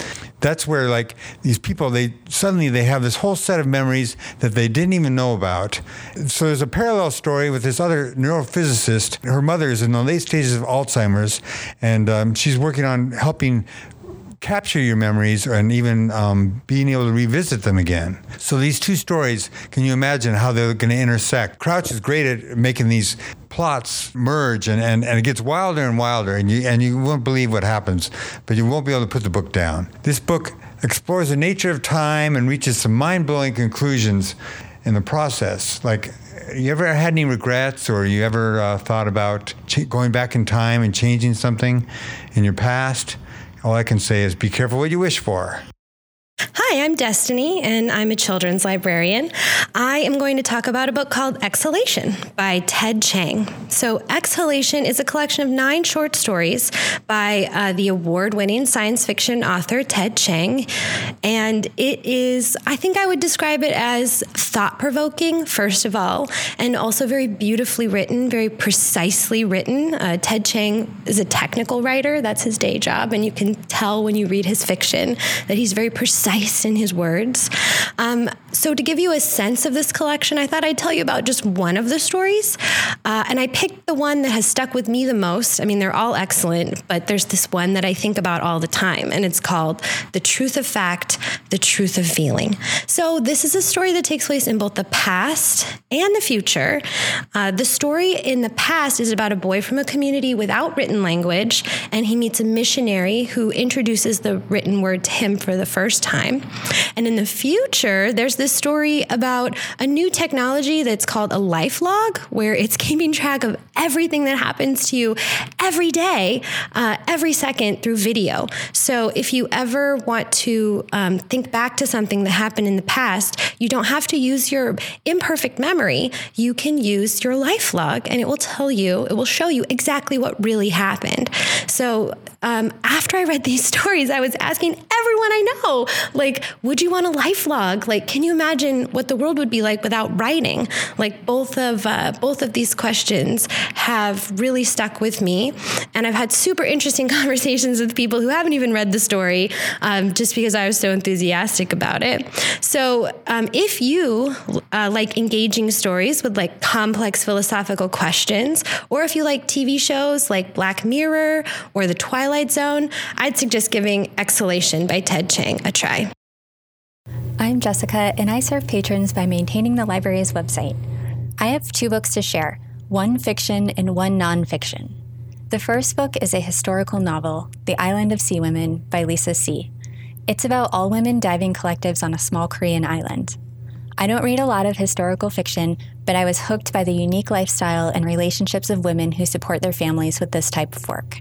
[0.40, 4.52] That's where like these people they suddenly they have this whole set of memories that
[4.52, 5.80] they didn't even know about.
[6.26, 9.24] So there's a parallel story with this other neurophysicist.
[9.24, 11.40] Her mother is in the late stages of Alzheimer's,
[11.80, 13.64] and um, she's working on helping
[14.44, 18.18] capture your memories and even um, being able to revisit them again.
[18.36, 21.58] So these two stories, can you imagine how they're going to intersect?
[21.58, 23.16] Crouch is great at making these
[23.48, 27.24] plots merge and, and, and it gets wilder and wilder and you and you won't
[27.24, 28.10] believe what happens,
[28.44, 29.88] but you won't be able to put the book down.
[30.02, 30.52] This book
[30.82, 34.34] explores the nature of time and reaches some mind-blowing conclusions
[34.84, 35.82] in the process.
[35.82, 36.12] Like
[36.54, 40.44] you ever had any regrets or you ever uh, thought about ch- going back in
[40.44, 41.86] time and changing something
[42.34, 43.16] in your past?
[43.64, 45.62] All I can say is be careful what you wish for.
[46.40, 49.30] Hi, I'm Destiny, and I'm a children's librarian.
[49.72, 53.46] I am going to talk about a book called Exhalation by Ted Chiang.
[53.70, 56.72] So, Exhalation is a collection of nine short stories
[57.06, 60.66] by uh, the award winning science fiction author Ted Chiang.
[61.22, 66.28] And it is, I think I would describe it as thought provoking, first of all,
[66.58, 69.94] and also very beautifully written, very precisely written.
[69.94, 74.02] Uh, Ted Chiang is a technical writer, that's his day job, and you can tell
[74.02, 75.16] when you read his fiction
[75.46, 77.50] that he's very precise precise in his words.
[77.98, 81.02] Um, so, to give you a sense of this collection, I thought I'd tell you
[81.02, 82.56] about just one of the stories.
[83.04, 85.60] Uh, and I picked the one that has stuck with me the most.
[85.60, 88.68] I mean, they're all excellent, but there's this one that I think about all the
[88.68, 91.18] time, and it's called The Truth of Fact,
[91.50, 92.56] The Truth of Feeling.
[92.86, 96.80] So, this is a story that takes place in both the past and the future.
[97.34, 101.02] Uh, the story in the past is about a boy from a community without written
[101.02, 105.66] language, and he meets a missionary who introduces the written word to him for the
[105.66, 106.42] first time.
[106.94, 111.80] And in the future, there's this story about a new technology that's called a life
[111.82, 115.16] log, where it's keeping track of everything that happens to you
[115.60, 118.46] every day, uh, every second through video.
[118.72, 122.82] So if you ever want to um, think back to something that happened in the
[122.82, 126.10] past, you don't have to use your imperfect memory.
[126.34, 129.64] You can use your life log, and it will tell you, it will show you
[129.68, 131.30] exactly what really happened.
[131.66, 136.80] So um, after I read these stories, I was asking everyone I know, like, would
[136.80, 137.88] you want a life log?
[137.88, 140.68] Like, can you imagine what the world would be like without writing?
[140.98, 145.54] Like, both of uh, both of these questions have really stuck with me,
[145.94, 150.12] and I've had super interesting conversations with people who haven't even read the story, um,
[150.12, 152.26] just because I was so enthusiastic about it.
[152.60, 154.36] So, um, if you
[154.72, 160.28] uh, like engaging stories with like complex philosophical questions, or if you like TV shows
[160.28, 165.70] like Black Mirror or The Twilight Zone, I'd suggest giving Exhalation by Ted Chiang a
[165.70, 166.10] try.
[167.38, 170.76] I'm Jessica, and I serve patrons by maintaining the library's website.
[171.38, 174.90] I have two books to share one fiction and one nonfiction.
[175.50, 179.70] The first book is a historical novel, The Island of Sea Women by Lisa See.
[180.26, 183.36] It's about all women diving collectives on a small Korean island.
[183.96, 187.30] I don't read a lot of historical fiction, but I was hooked by the unique
[187.30, 191.20] lifestyle and relationships of women who support their families with this type of work.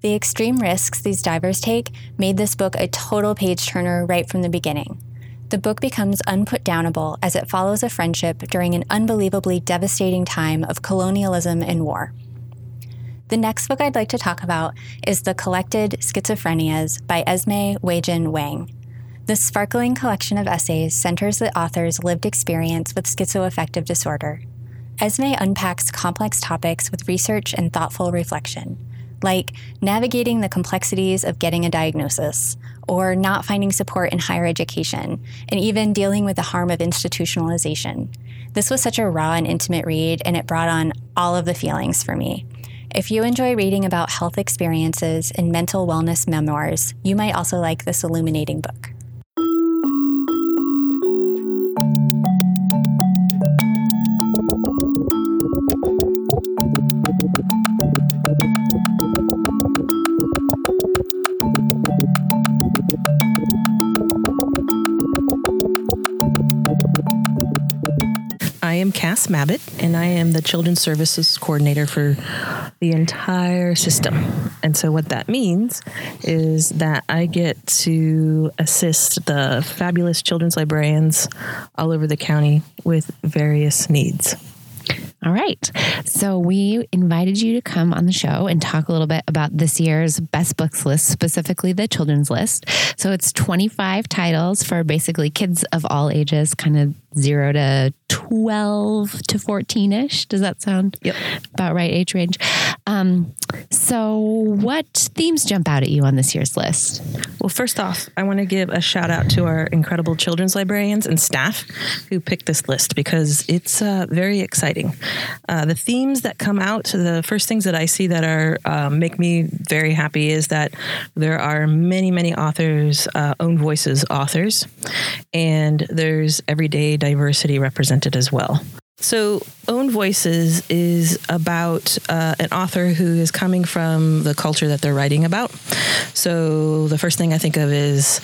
[0.00, 4.42] The extreme risks these divers take made this book a total page turner right from
[4.42, 5.02] the beginning.
[5.48, 10.82] The book becomes unputdownable as it follows a friendship during an unbelievably devastating time of
[10.82, 12.12] colonialism and war.
[13.26, 18.28] The next book I'd like to talk about is The Collected Schizophrenias by Esme Weijun
[18.28, 18.72] Wang.
[19.26, 24.42] This sparkling collection of essays centers the author's lived experience with schizoaffective disorder.
[25.00, 28.78] Esme unpacks complex topics with research and thoughtful reflection,
[29.22, 35.22] like navigating the complexities of getting a diagnosis, or not finding support in higher education,
[35.48, 38.08] and even dealing with the harm of institutionalization.
[38.54, 41.54] This was such a raw and intimate read, and it brought on all of the
[41.54, 42.46] feelings for me.
[42.94, 47.84] If you enjoy reading about health experiences and mental wellness memoirs, you might also like
[47.84, 48.90] this illuminating book.
[69.18, 72.16] Cass Mabbitt, and I am the Children's Services Coordinator for
[72.78, 74.52] the entire system.
[74.62, 75.82] And so, what that means
[76.22, 81.28] is that I get to assist the fabulous children's librarians
[81.74, 84.36] all over the county with various needs.
[85.24, 85.70] All right.
[86.04, 89.56] So we invited you to come on the show and talk a little bit about
[89.56, 92.66] this year's best books list, specifically the children's list.
[92.96, 99.22] So it's 25 titles for basically kids of all ages, kind of zero to 12
[99.28, 100.26] to 14 ish.
[100.26, 101.16] Does that sound Yep.
[101.54, 102.38] about right age range?
[102.86, 103.32] Um,
[103.70, 107.02] so, what themes jump out at you on this year's list?
[107.40, 111.06] Well, first off, I want to give a shout out to our incredible children's librarians
[111.06, 111.64] and staff
[112.08, 114.94] who picked this list because it's uh, very exciting.
[115.48, 118.90] Uh, the themes that come out, the first things that I see that are uh,
[118.90, 120.74] make me very happy is that
[121.14, 124.66] there are many, many authors, uh, own voices authors,
[125.32, 128.60] and there's everyday diversity represented as well.
[129.00, 134.80] So, Own Voices is about uh, an author who is coming from the culture that
[134.80, 135.52] they're writing about.
[136.14, 138.20] So, the first thing I think of is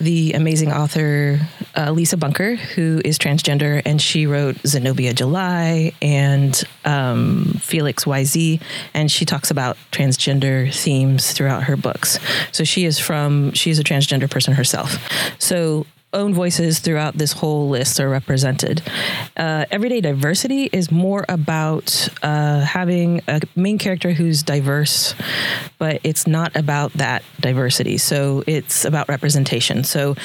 [0.00, 1.40] the amazing author
[1.76, 8.62] uh, Lisa Bunker, who is transgender, and she wrote Zenobia July and um, Felix YZ,
[8.94, 12.20] and she talks about transgender themes throughout her books.
[12.52, 14.96] So, she is from, she's a transgender person herself.
[15.40, 18.82] So, own voices throughout this whole list are represented.
[19.36, 25.14] Uh, everyday diversity is more about uh, having a main character who's diverse,
[25.76, 27.98] but it's not about that diversity.
[27.98, 29.84] So it's about representation.
[29.84, 30.16] So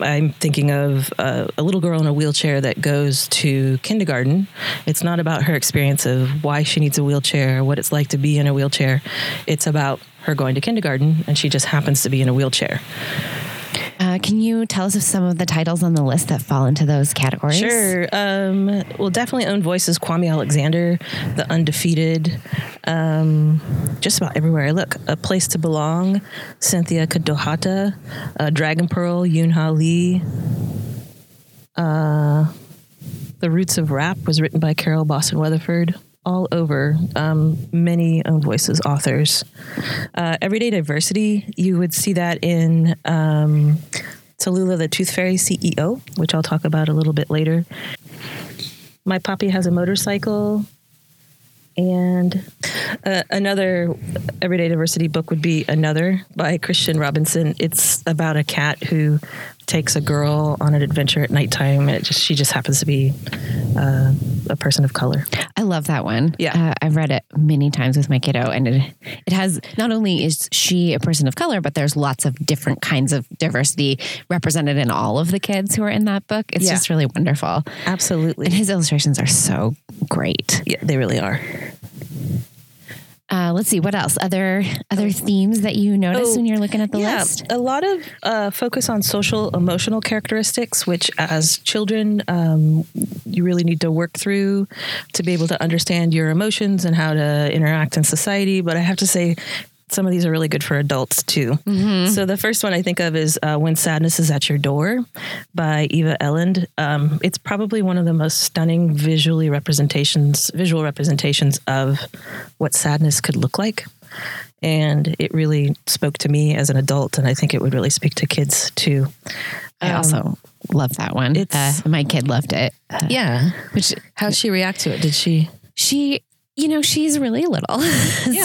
[0.00, 4.48] I'm thinking of uh, a little girl in a wheelchair that goes to kindergarten.
[4.86, 8.18] It's not about her experience of why she needs a wheelchair, what it's like to
[8.18, 9.02] be in a wheelchair.
[9.46, 12.80] It's about her going to kindergarten and she just happens to be in a wheelchair.
[14.00, 16.64] Uh, can you tell us of some of the titles on the list that fall
[16.64, 17.58] into those categories?
[17.58, 18.08] Sure.
[18.12, 19.98] Um, well, definitely own voices.
[19.98, 20.98] Kwame Alexander,
[21.36, 22.40] The Undefeated,
[22.86, 23.60] um,
[24.00, 24.96] just about everywhere I look.
[25.06, 26.22] A Place to Belong,
[26.60, 27.94] Cynthia Kadohata,
[28.40, 30.22] uh, Dragon Pearl, Yoon Lee.
[31.76, 32.50] Uh,
[33.40, 35.94] the Roots of Rap was written by Carol Boston Weatherford.
[36.30, 39.44] All over, um, many own voices authors.
[40.14, 43.78] Uh, everyday diversity, you would see that in um,
[44.38, 47.64] Tallulah the Tooth Fairy CEO, which I'll talk about a little bit later.
[49.04, 50.64] My Poppy has a motorcycle.
[51.76, 52.44] And
[53.04, 53.96] uh, another
[54.40, 57.56] everyday diversity book would be Another by Christian Robinson.
[57.58, 59.18] It's about a cat who
[59.70, 62.86] takes a girl on an adventure at nighttime, and it just she just happens to
[62.86, 63.12] be
[63.76, 64.12] uh,
[64.50, 65.24] a person of color.
[65.56, 66.34] I love that one.
[66.38, 66.70] Yeah.
[66.70, 68.92] Uh, I've read it many times with my kiddo, and it,
[69.26, 72.82] it has not only is she a person of color, but there's lots of different
[72.82, 73.98] kinds of diversity
[74.28, 76.46] represented in all of the kids who are in that book.
[76.52, 76.72] It's Yeah.
[76.72, 77.62] just really wonderful.
[77.86, 79.76] Absolutely, And his illustrations are so
[80.08, 80.62] great.
[80.66, 81.40] yeah, they really are.
[83.30, 84.18] Uh, let's see what else.
[84.20, 87.44] Other other themes that you notice Oh, when you're looking at the yeah, list.
[87.50, 92.84] A lot of uh, focus on social emotional characteristics, which as children, um,
[93.24, 94.66] you really need to work through
[95.12, 98.60] to be able to understand your emotions and how to interact in society.
[98.62, 99.36] But I have to say,
[99.90, 101.58] some of these are really good for adults too.
[102.14, 105.04] So the first one I think of is uh, "When Sadness Is at Your Door"
[105.54, 106.66] by Eva Eland.
[106.78, 112.00] Um, it's probably one of the most stunning visually representations, visual representations of
[112.58, 113.84] what sadness could look like
[114.62, 117.88] and it really spoke to me as an adult and i think it would really
[117.90, 119.06] speak to kids too
[119.80, 120.36] I also
[120.74, 121.34] love that one.
[121.38, 122.74] Uh, my kid loved it.
[122.90, 126.22] Uh, yeah which how'd she react to it did she she
[126.60, 127.80] you know she's really little.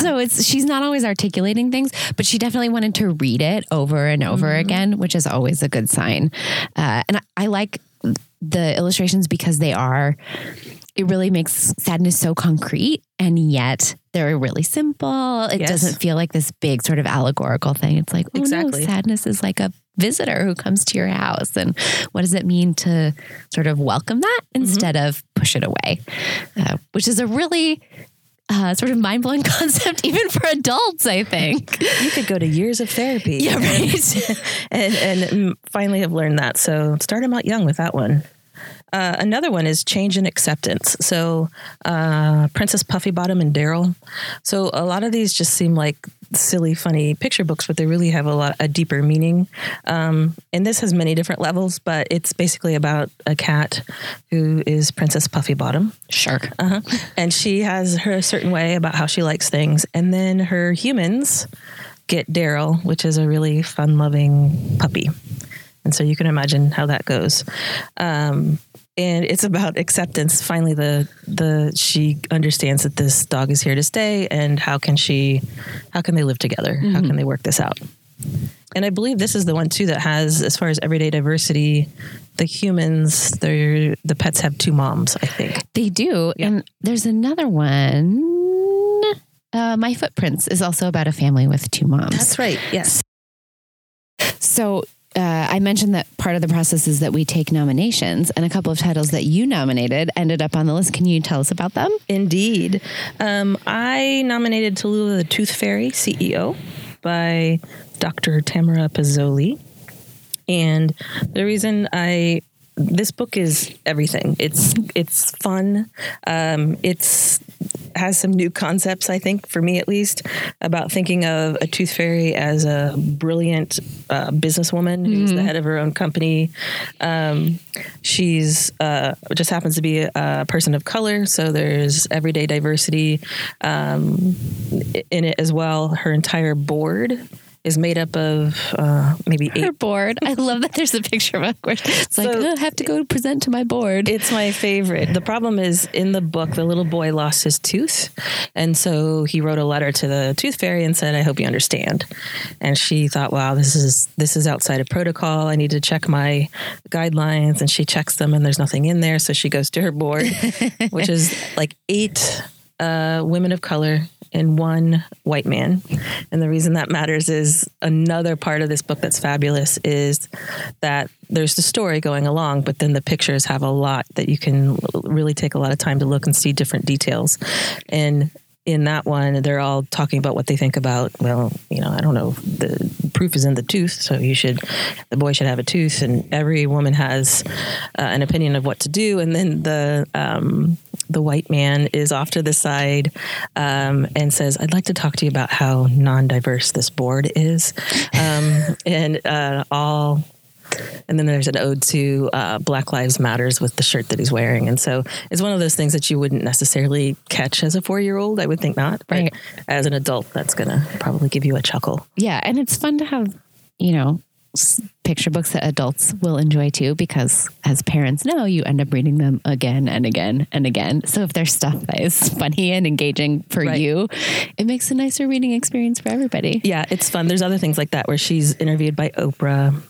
[0.06, 4.08] So it's she's not always articulating things but she definitely wanted to read it over
[4.08, 6.32] and over again which is always a good sign.
[6.76, 7.82] Uh, and I, I like
[8.42, 10.18] the illustrations because they are
[10.96, 15.70] it really makes sadness so concrete and yet they're really simple it Yes.
[15.70, 18.82] doesn't feel like this big sort of allegorical thing it's like oh Exactly.
[18.82, 21.78] no sadness is like a visitor who comes to your house and
[22.12, 23.14] what does it mean to
[23.54, 26.00] sort of welcome that instead of push it away
[26.58, 27.82] uh, which is a really
[28.48, 31.08] uh, sort of mind blowing concept, even for adults.
[31.08, 31.82] I think.
[31.82, 34.40] you could go to years of therapy Yeah, right.
[34.72, 38.22] and, and mm, finally have learned that so start them out young with that one
[38.96, 40.96] uh, another one is change and acceptance.
[41.02, 41.50] So,
[41.84, 43.94] uh, Princess Puffybottom and Darryl.
[44.42, 45.98] So, a lot of these just seem like
[46.34, 49.50] silly, funny picture books, but they really have a lot a deeper meaning.
[49.84, 53.82] Um, and this has many different levels, but it's basically about a cat
[54.32, 55.92] who is Princess Puffybottom.
[56.10, 56.40] sure.
[56.58, 56.80] Uh-huh.
[57.18, 59.86] And she has her certain way about how she likes things.
[59.94, 61.48] And then her humans
[62.08, 65.10] get Darryl, which is a really fun loving puppy.
[65.84, 67.44] And so you can imagine how that goes.
[67.98, 68.58] Um,
[68.98, 70.42] and it's about acceptance.
[70.42, 74.96] Finally, the the she understands that this dog is here to stay, and how can
[74.96, 75.42] she,
[75.92, 76.76] how can they live together?
[76.76, 77.80] How can they work this out?
[78.76, 81.88] And I believe this is the one too that has, as far as everyday diversity,
[82.38, 85.16] the humans, they're the pets have two moms.
[85.16, 85.64] I think.
[85.74, 86.34] They do.
[86.40, 88.22] And there's another one.
[89.54, 92.18] Uh, My Footprints is also about a family with two moms.
[92.18, 92.60] That's right.
[92.74, 93.02] Yes.
[94.40, 94.84] So
[95.16, 98.50] uh, I mentioned that part of the process is that we take nominations, and a
[98.50, 100.94] couple of titles that you nominated ended up on the list.
[100.94, 101.90] Can you tell us about them?
[102.08, 102.82] Indeed.
[103.20, 106.56] Um, I nominated Tallulah the Tooth Fairy CEO
[107.02, 107.60] by
[108.00, 108.42] Dr.
[108.42, 109.60] Tamara Pizzoli.
[110.48, 110.94] And
[111.32, 112.42] the reason I
[112.76, 114.36] this book is everything.
[114.40, 115.90] It's it's fun.
[116.28, 117.40] Um, it's
[117.96, 120.24] has some new concepts, I think, for me at least,
[120.60, 125.64] about thinking of a tooth fairy as a brilliant uh, businesswoman who's the head of
[125.64, 126.52] her own company.
[127.00, 127.60] Um,
[128.02, 133.22] she's uh, just happens to be a, a person of color, so there's everyday diversity
[133.62, 134.36] um,
[135.12, 135.90] in it as well.
[135.90, 137.30] Her entire board
[137.66, 140.20] is made up of uh, maybe eight Her board.
[140.24, 142.84] I love that there's a picture of a where it's like, oh, I have to
[142.84, 144.08] go present to my board.
[144.08, 145.14] It's my favorite.
[145.16, 148.14] The problem is in the book, the little boy lost his tooth.
[148.54, 151.48] And so he wrote a letter to the tooth fairy and said, I hope you
[151.48, 152.06] understand.
[152.62, 155.48] And she thought, wow, this is this is outside of protocol.
[155.48, 156.48] I need to check my
[156.90, 157.62] guidelines.
[157.62, 159.18] And she checks them and there's nothing in there.
[159.18, 160.28] So she goes to her board,
[160.92, 162.44] which is like eight
[162.80, 164.02] uh, women of color
[164.36, 165.82] and one white man.
[166.30, 170.28] And the reason that matters is another part of this book that's fabulous is
[170.82, 174.38] that there's the story going along, but then the pictures have a lot that you
[174.38, 177.38] can really take a lot of time to look and see different details.
[177.88, 178.30] And
[178.66, 181.12] in that one, they're all talking about what they think about.
[181.20, 182.32] Well, you know, I don't know.
[182.32, 184.60] The proof is in the tooth, so you should.
[185.10, 187.44] The boy should have a tooth, and every woman has
[187.98, 189.20] uh, an opinion of what to do.
[189.20, 190.78] And then the um,
[191.10, 193.12] the white man is off to the side
[193.56, 197.74] um, and says, "I'd like to talk to you about how non-diverse this board is,"
[198.14, 200.24] um, and uh, all
[201.08, 204.32] and then there's an ode to uh, Black Lives Matters with the shirt that he's
[204.32, 204.68] wearing.
[204.68, 208.00] And so it's one of those things that you wouldn't necessarily catch as a four
[208.00, 208.40] year old.
[208.40, 209.02] I would think not.
[209.08, 209.34] But Right.
[209.68, 212.06] as an adult, that's going to probably give you a chuckle.
[212.16, 212.40] yeah.
[212.44, 213.36] And it's fun to have,
[213.80, 214.22] you know,
[215.06, 219.18] picture books that adults will enjoy too, because as parents know, you end up reading
[219.20, 221.02] them again and again and again.
[221.06, 223.80] So if there's stuff that is funny and engaging for Right.
[223.80, 224.08] you,
[224.58, 226.60] it makes a nicer reading experience for everybody.
[226.64, 227.28] Yeah, it's fun.
[227.28, 229.82] There's other things like that where she's interviewed by Oprah.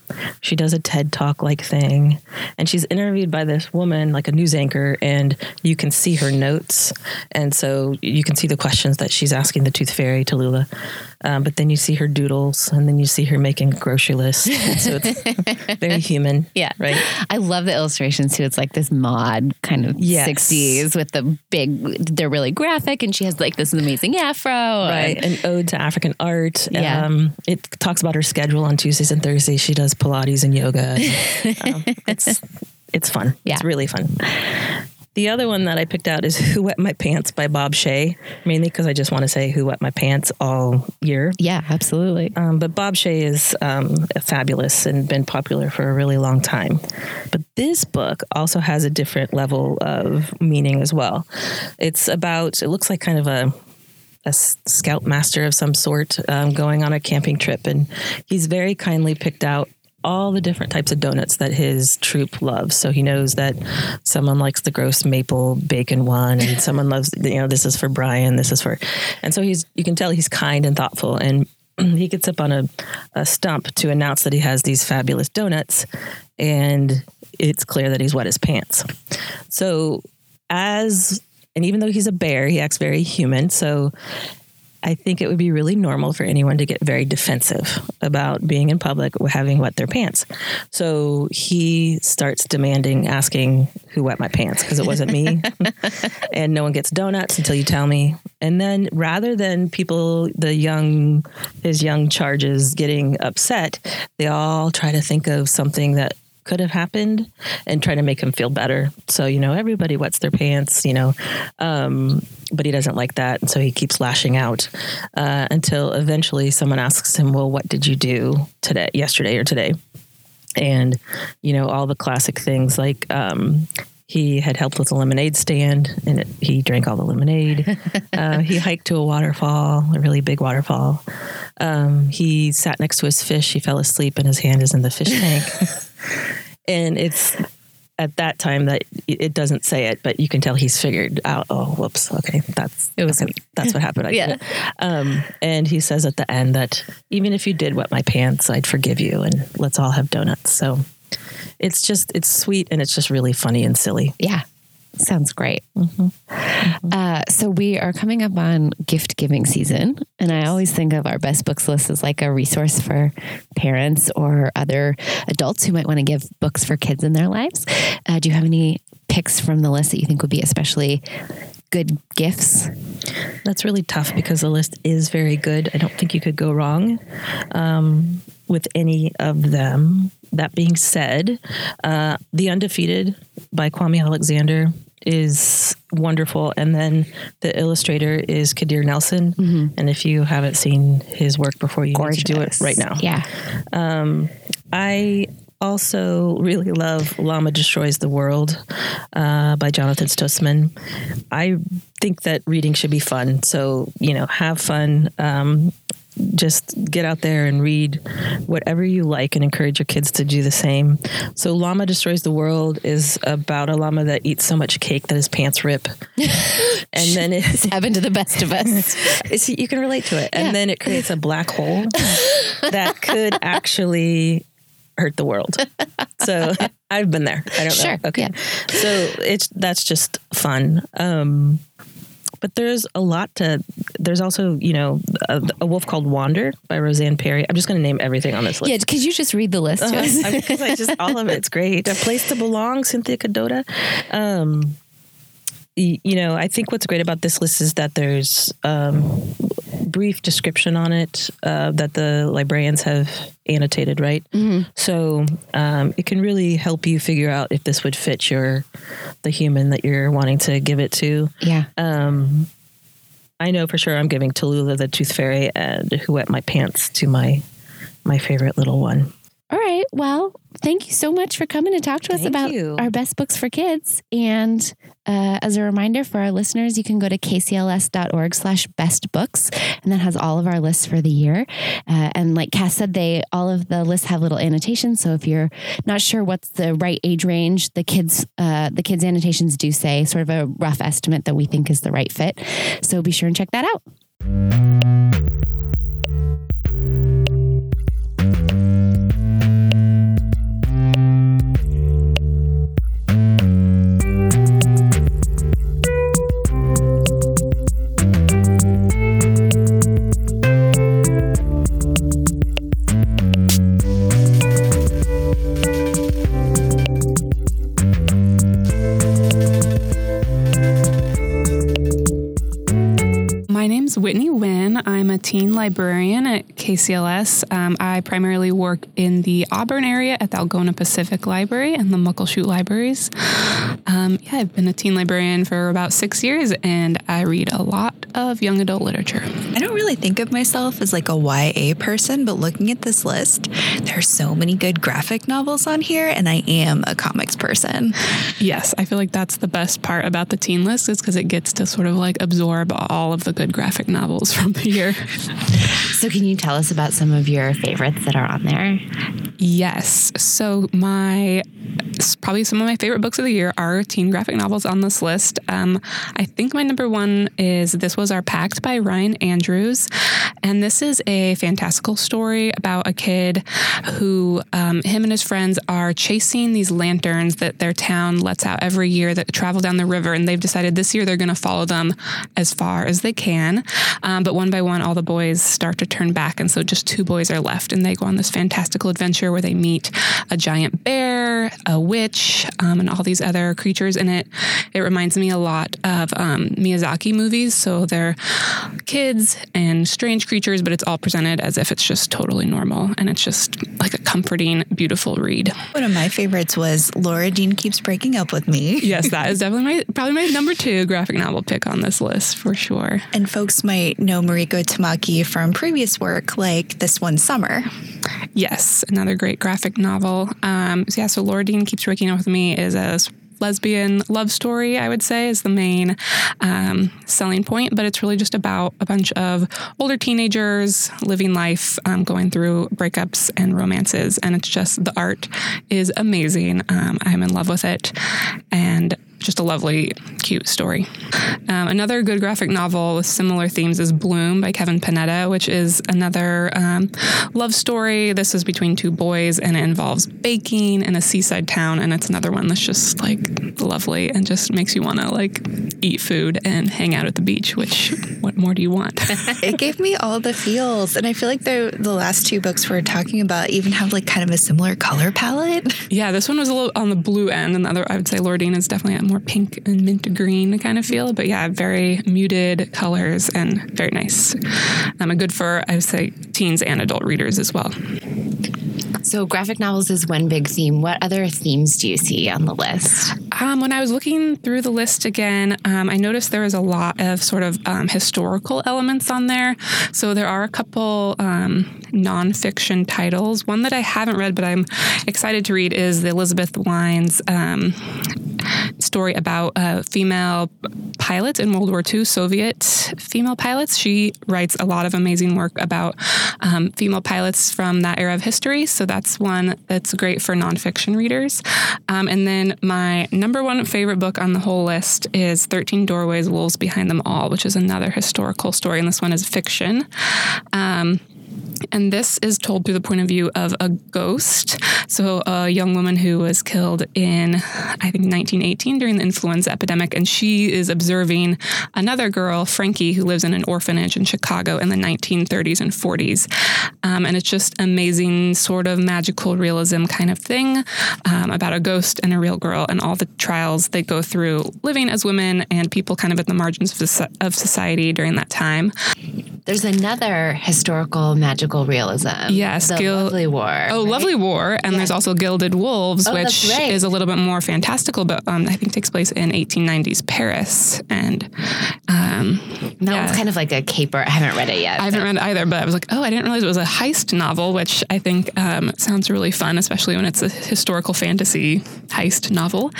[0.42, 2.20] She does a TED talk like thing.
[2.58, 6.32] And she's interviewed by this woman, like a news anchor, and you can see her
[6.32, 6.92] notes.
[7.32, 10.68] And so you can see the questions that she's asking the tooth fairy, Tallulah.
[11.24, 14.14] Um, but then you see her doodles, and then you see her making a grocery
[14.16, 14.48] list.
[14.48, 15.00] And so
[15.80, 16.46] very human.
[16.56, 16.72] Yeah.
[16.78, 16.96] Right.
[17.30, 18.44] I love the illustrations too.
[18.44, 20.30] It's like this mod kind of Yes.
[20.30, 21.82] 60s with the big,
[22.16, 24.52] they're really graphic and she has like this amazing afro.
[24.52, 26.68] Right, and- an ode to African art.
[26.72, 27.06] Yeah.
[27.06, 29.62] Um, it talks about her schedule on Tuesdays and Thursdays.
[29.62, 30.98] She does Pilates and yoga.
[31.66, 32.42] Um, it's
[32.94, 33.36] it's fun.
[33.44, 33.56] Yeah.
[33.56, 34.08] It's really fun.
[35.16, 38.18] The other one that I picked out is Who Wet My Pants by Bob Shea,
[38.46, 41.32] mainly because I just want to say Who Wet My Pants all year.
[41.40, 42.34] yeah, absolutely.
[42.36, 46.80] Um, but Bob Shea is um, fabulous and been popular for a really long time.
[47.32, 51.26] But this book also has a different level of meaning as well.
[51.80, 53.54] It's about, it looks like kind of a,
[54.26, 57.68] a s- scoutmaster of some sort um, going on a camping trip.
[57.68, 57.88] And
[58.26, 59.70] he's very kindly picked out
[60.06, 62.76] all the different types of donuts that his troop loves.
[62.76, 63.56] So he knows that
[64.04, 67.90] someone likes the gross maple bacon one, and someone loves, you know, this is for
[67.90, 68.78] Brian, this is for,
[69.24, 71.18] and so he's, you can tell he's kind and thoughtful.
[71.18, 71.48] And
[71.80, 72.70] he gets up on a,
[73.16, 75.88] a stump to announce that he has these fabulous donuts,
[76.38, 77.04] and
[77.40, 78.84] it's clear that he's wet his pants.
[79.50, 80.04] So,
[80.52, 81.20] as
[81.56, 83.50] and even though he's a bear, he acts very human.
[83.50, 83.92] So,
[84.86, 88.70] I think it would be really normal for anyone to get very defensive about being
[88.70, 90.28] in public having wet their pants.
[90.70, 95.42] So he starts demanding, asking who wet my pants because it wasn't me.
[96.34, 98.16] and no one gets donuts until you tell me.
[98.42, 101.26] And then rather than people, the young,
[101.64, 103.80] his young charges getting upset,
[104.20, 106.14] they all try to think of something that
[106.46, 107.30] could have happened
[107.66, 108.92] and try to make him feel better.
[109.08, 111.14] So, you know, everybody wets their pants, you know,
[111.60, 113.42] um, but he doesn't like that.
[113.42, 114.70] And so he keeps lashing out
[115.18, 119.74] uh, until eventually someone asks him, Well, what did you do today, yesterday, or today?
[120.56, 120.98] And,
[121.42, 123.68] you know, all the classic things like, um,
[124.08, 127.80] he had helped with a lemonade stand and it, he drank all the lemonade.
[128.14, 131.04] uh, he hiked to a waterfall, a really big waterfall.
[131.60, 133.54] Um, he sat next to his fish.
[133.54, 135.44] He fell asleep and his hand is in the fish tank.
[136.68, 137.36] and it's
[137.98, 141.48] at that time that it doesn't say it, but you can tell he's figured out.
[141.50, 142.14] Oh, whoops.
[142.14, 144.08] Okay, that's it was okay, that's what happened.
[144.08, 144.38] I Yeah.
[144.80, 148.50] Um, and he says at the end that even if you did wet my pants,
[148.50, 150.52] I'd forgive you, and let's all have donuts.
[150.52, 150.80] So
[151.66, 154.14] it's just it's sweet and it's just really funny and silly.
[154.20, 154.44] Yeah.
[154.98, 155.64] Sounds great.
[156.92, 161.06] Uh, so we are coming up on gift giving season, and I always think of
[161.06, 163.12] our best books list as like a resource for
[163.58, 164.96] parents or other
[165.28, 167.66] adults who might want to give books for kids in their lives.
[168.08, 171.04] Uh, do you have any picks from the list that you think would be especially
[171.72, 172.70] good gifts?
[173.44, 175.70] That's really tough because the list is very good.
[175.74, 177.00] I don't think you could go wrong
[177.52, 180.12] um, with any of them.
[180.38, 181.40] That being said,
[181.84, 183.16] uh, The Undefeated
[183.52, 184.72] by Kwame Alexander
[185.06, 186.54] is wonderful.
[186.58, 187.06] And then
[187.42, 189.36] the illustrator is Kadir Nelson.
[189.78, 192.96] And if you haven't seen his work before, you need to do it right now.
[193.00, 193.24] Yeah.
[194.74, 195.28] I
[195.62, 198.62] also really love Llama Destroys the World
[199.14, 200.72] uh, by Jonathan Stutzman.
[201.32, 201.58] I
[202.02, 203.42] think that reading should be fun.
[203.44, 205.10] So, you know, have fun.
[205.18, 205.72] Um,
[206.36, 208.00] just get out there and read
[208.46, 210.98] whatever you like and encourage your kids to do the same.
[211.36, 215.16] So, Llama Destroys the World is about a llama that eats so much cake that
[215.16, 215.88] his pants rip.
[216.18, 218.96] and then it, It's happened to the best of us.
[219.26, 220.30] it's, you can relate to it.
[220.34, 221.84] And then it creates a black hole
[222.72, 224.46] that could actually
[224.98, 225.56] hurt the world.
[226.22, 226.54] So
[226.90, 227.44] I've been there.
[227.60, 228.08] I don't Sure, know.
[228.10, 228.22] Okay.
[228.22, 228.30] yeah.
[228.70, 228.88] So
[229.22, 230.82] it's that's just fun.
[230.96, 231.60] Um,
[232.40, 233.64] but there's a lot to.
[234.00, 237.46] There's also, you know, a, a wolf called Wander by Rosanne Parry.
[237.48, 238.72] I'm just going to name everything on this list.
[238.72, 238.78] Yeah.
[238.78, 240.24] Could you just read the list to us?
[240.24, 241.88] I, I just all of it's great.
[241.88, 243.66] A place to belong, Cynthia Kadohata.
[244.14, 244.76] Um,
[245.76, 249.04] you know, I think what's great about this list is that there's um,
[249.96, 253.10] brief description on it uh, that the librarians have
[253.46, 254.26] annotated, right?
[254.76, 258.66] So um, it can really help you figure out if this would fit your
[259.22, 261.30] the human that you're wanting to give it to.
[261.40, 261.64] yeah.
[261.78, 262.48] Um,
[263.40, 266.90] I know for sure I'm giving Tallulah the Tooth Fairy and Who Wet My Pants
[266.90, 267.42] to my
[268.04, 269.14] my favorite little one.
[269.52, 269.86] All right.
[269.92, 270.34] Well,
[270.64, 272.78] thank you so much for coming to talk to us Thank about you.
[272.80, 274.02] our best books for kids.
[274.12, 274.74] And
[275.06, 279.52] uh, as a reminder for our listeners, you can go to kcls.org slash best books,
[279.84, 281.46] and that has all of our lists for the year.
[281.88, 285.00] Uh, and like Cass said, they all of the lists have little annotations.
[285.00, 285.52] So if you're
[285.86, 290.06] not sure what's the right age range, the kids uh, the kids annotations do say
[290.06, 292.42] sort of a rough estimate that we think is the right fit.
[292.82, 295.05] So be sure and check that out.
[325.26, 327.52] Teen librarian at KCLS.
[327.52, 331.98] Um, I primarily work in the Auburn area at the Algona Pacific Library and the
[331.98, 333.10] Muckleshoot Libraries.
[333.88, 337.64] Um, yeah, I've been a teen librarian for about six years and I read a
[337.64, 339.22] lot of young adult literature.
[339.24, 343.06] I don't really think of myself as like a YA person, but looking at this
[343.06, 343.52] list,
[343.82, 347.94] there are so many good graphic novels on here, and I am a comics person.
[348.40, 351.26] Yes, I feel like that's the best part about the teen list is because it
[351.26, 354.94] gets to sort of like absorb all of the good graphic novels from the year.
[355.94, 358.80] So can you tell us about some of your favorites that are on there?
[359.38, 360.12] Yes.
[360.18, 361.44] So my
[362.22, 365.02] probably some of my favorite books of the year are teen graphic novels on this
[365.02, 365.40] list.
[365.48, 365.82] Um,
[366.16, 369.88] I think my number one is This Was Our Pact by Ryan Andrews.
[370.44, 373.44] And this is a fantastical story about a kid
[373.94, 378.60] who, um, him and his friends are chasing these lanterns that their town lets out
[378.62, 380.14] every year that travel down the river.
[380.14, 381.94] And they've decided this year they're going to follow them
[382.38, 383.64] as far as they can.
[384.04, 386.40] Um, but one by one, all the boys start to turn back.
[386.40, 387.74] And so just two boys are left.
[387.74, 389.92] And they go on this fantastical adventure where they meet
[390.30, 394.28] a giant bear, a witch, um, and all these other creatures in it.
[394.74, 397.54] It reminds me a lot of um, Miyazaki movies.
[397.54, 398.16] So they're
[398.86, 402.92] kids and strange creatures, but it's all presented as if it's just totally normal.
[402.98, 405.52] And it's just like a comforting, beautiful read.
[405.72, 408.82] One of my favorites was Laura Dean Keeps Breaking Up With Me.
[408.86, 412.38] Yes, that is definitely my probably my number two graphic novel pick on this list
[412.38, 413.02] for sure.
[413.14, 417.64] And folks might know Mariko Tamaki from previous work like This One Summer.
[418.34, 420.30] Yes, another great graphic novel.
[420.44, 423.00] Um, so yeah, so Laura Dean Keeps Breaking Up With Me is a
[423.40, 425.98] lesbian love story, I would say, is the main
[426.42, 427.76] um, selling point.
[427.76, 429.48] But it's really just about a bunch of
[429.80, 434.18] older teenagers living life, um, going through breakups and romances.
[434.20, 435.28] And it's just the art
[435.70, 436.62] is amazing.
[436.70, 437.92] Um, I'm in love with it.
[438.52, 438.96] And
[439.26, 440.88] just a lovely, cute story.
[441.48, 445.82] Um, another good graphic novel with similar themes is Bloom by Kevin Panetta, which is
[445.90, 446.92] another um,
[447.34, 448.14] love story.
[448.14, 451.80] This is between two boys and it involves baking in a seaside town.
[451.80, 453.20] And it's another one that's just like
[453.60, 455.42] lovely and just makes you want to like
[455.82, 457.94] eat food and hang out at the beach, which
[458.36, 459.00] what more do you want?
[459.44, 460.96] it gave me all the feels.
[460.96, 464.06] And I feel like the, the last two books we're talking about even have like
[464.06, 465.74] kind of a similar color palette.
[465.96, 468.08] Yeah, this one was a little on the blue end, and the other, I would
[468.08, 471.14] say, Laura Dean is definitely a more pink and mint green kind of feel.
[471.14, 474.36] But yeah, very muted colors and very nice.
[475.00, 477.72] Um, a good for, I would say, teens and adult readers as well.
[479.04, 480.82] So, graphic novels is one big theme.
[480.82, 483.14] What other themes do you see on the list?
[483.40, 486.62] Um, when I was looking through the list again, um, I noticed there was a
[486.62, 489.56] lot of sort of um, historical elements on there.
[489.92, 493.46] So, there are a couple um, nonfiction titles.
[493.46, 494.66] One that I haven't read, but I'm
[495.08, 497.74] excited to read, is the Elizabeth Wein's um,
[498.80, 499.54] story about
[499.86, 500.50] female
[501.00, 502.64] pilots in World War II, Soviet
[502.98, 503.78] female pilots.
[503.78, 505.96] She writes a lot of amazing work about
[506.42, 508.66] um, female pilots from that era of history.
[508.66, 511.44] So that's one that's great for nonfiction readers.
[511.90, 516.30] Um, and then my number one favorite book on the whole list is 13 Doorways,
[516.30, 518.78] Wolves Behind Them All, which is another historical story.
[518.78, 519.88] And this one is fiction.
[520.54, 521.00] Um,
[521.72, 524.58] and this is told through the point of view of a ghost.
[524.88, 529.96] So, a young woman who was killed in, I think, 1918 during the influenza epidemic.
[529.96, 531.38] And she is observing
[531.74, 536.32] another girl, Frankie, who lives in an orphanage in Chicago in the 1930s and 40s.
[536.84, 540.64] Um, and it's just amazing, sort of magical realism kind of thing
[541.06, 544.52] um, about a ghost and a real girl and all the trials they go through
[544.64, 548.30] living as women and people kind of at the margins of, of society during that
[548.30, 548.72] time.
[549.46, 552.30] There's another historical magical realism.
[552.30, 553.68] Yes, the Gil- Lovely War.
[553.70, 553.90] Oh, right?
[553.92, 556.72] Lovely War, and there's also Gilded Wolves, Oh, which right.
[556.72, 560.82] is a little bit more fantastical, but um, I think takes place in 1890s Paris.
[560.90, 561.24] And
[561.88, 562.40] um,
[562.82, 563.06] That yeah.
[563.06, 563.98] one's kind of like a caper.
[564.06, 564.80] I haven't read it yet.
[564.80, 566.58] I haven't read it either, but I was like, oh, I didn't realize it was
[566.58, 570.94] a heist novel, which I think um, sounds really fun, especially when it's a historical
[570.94, 572.72] fantasy heist novel.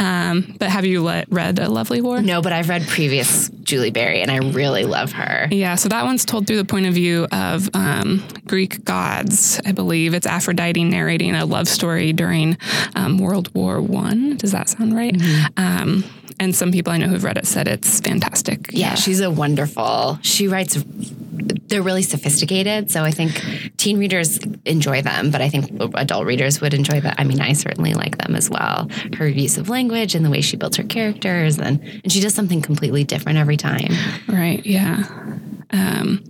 [0.00, 2.20] Um, but have you let, read A Lovely War?
[2.20, 5.46] No, but I've read previous Julie Berry, and I really love her.
[5.50, 9.72] Yeah, so that one's told through the point of view of um, Greek gods, I
[9.72, 10.14] believe.
[10.14, 12.56] It's Aphrodite narrating a love story during
[12.94, 14.36] um, World War One.
[14.36, 15.14] Does that sound right?
[15.56, 16.04] Um,
[16.40, 18.70] and some people I know who've read it said it's fantastic.
[18.72, 20.18] Yeah, she's a wonderful.
[20.22, 20.82] She writes.
[21.68, 23.42] They're really sophisticated, so I think
[23.78, 27.14] teen readers enjoy them, but I think adult readers would enjoy that.
[27.18, 28.90] I mean, I certainly like them as well.
[29.16, 32.34] Her use of language and the way she builds her characters, and and she does
[32.34, 33.88] something completely different every time.
[34.28, 35.04] Right, yeah.
[35.72, 36.24] Um,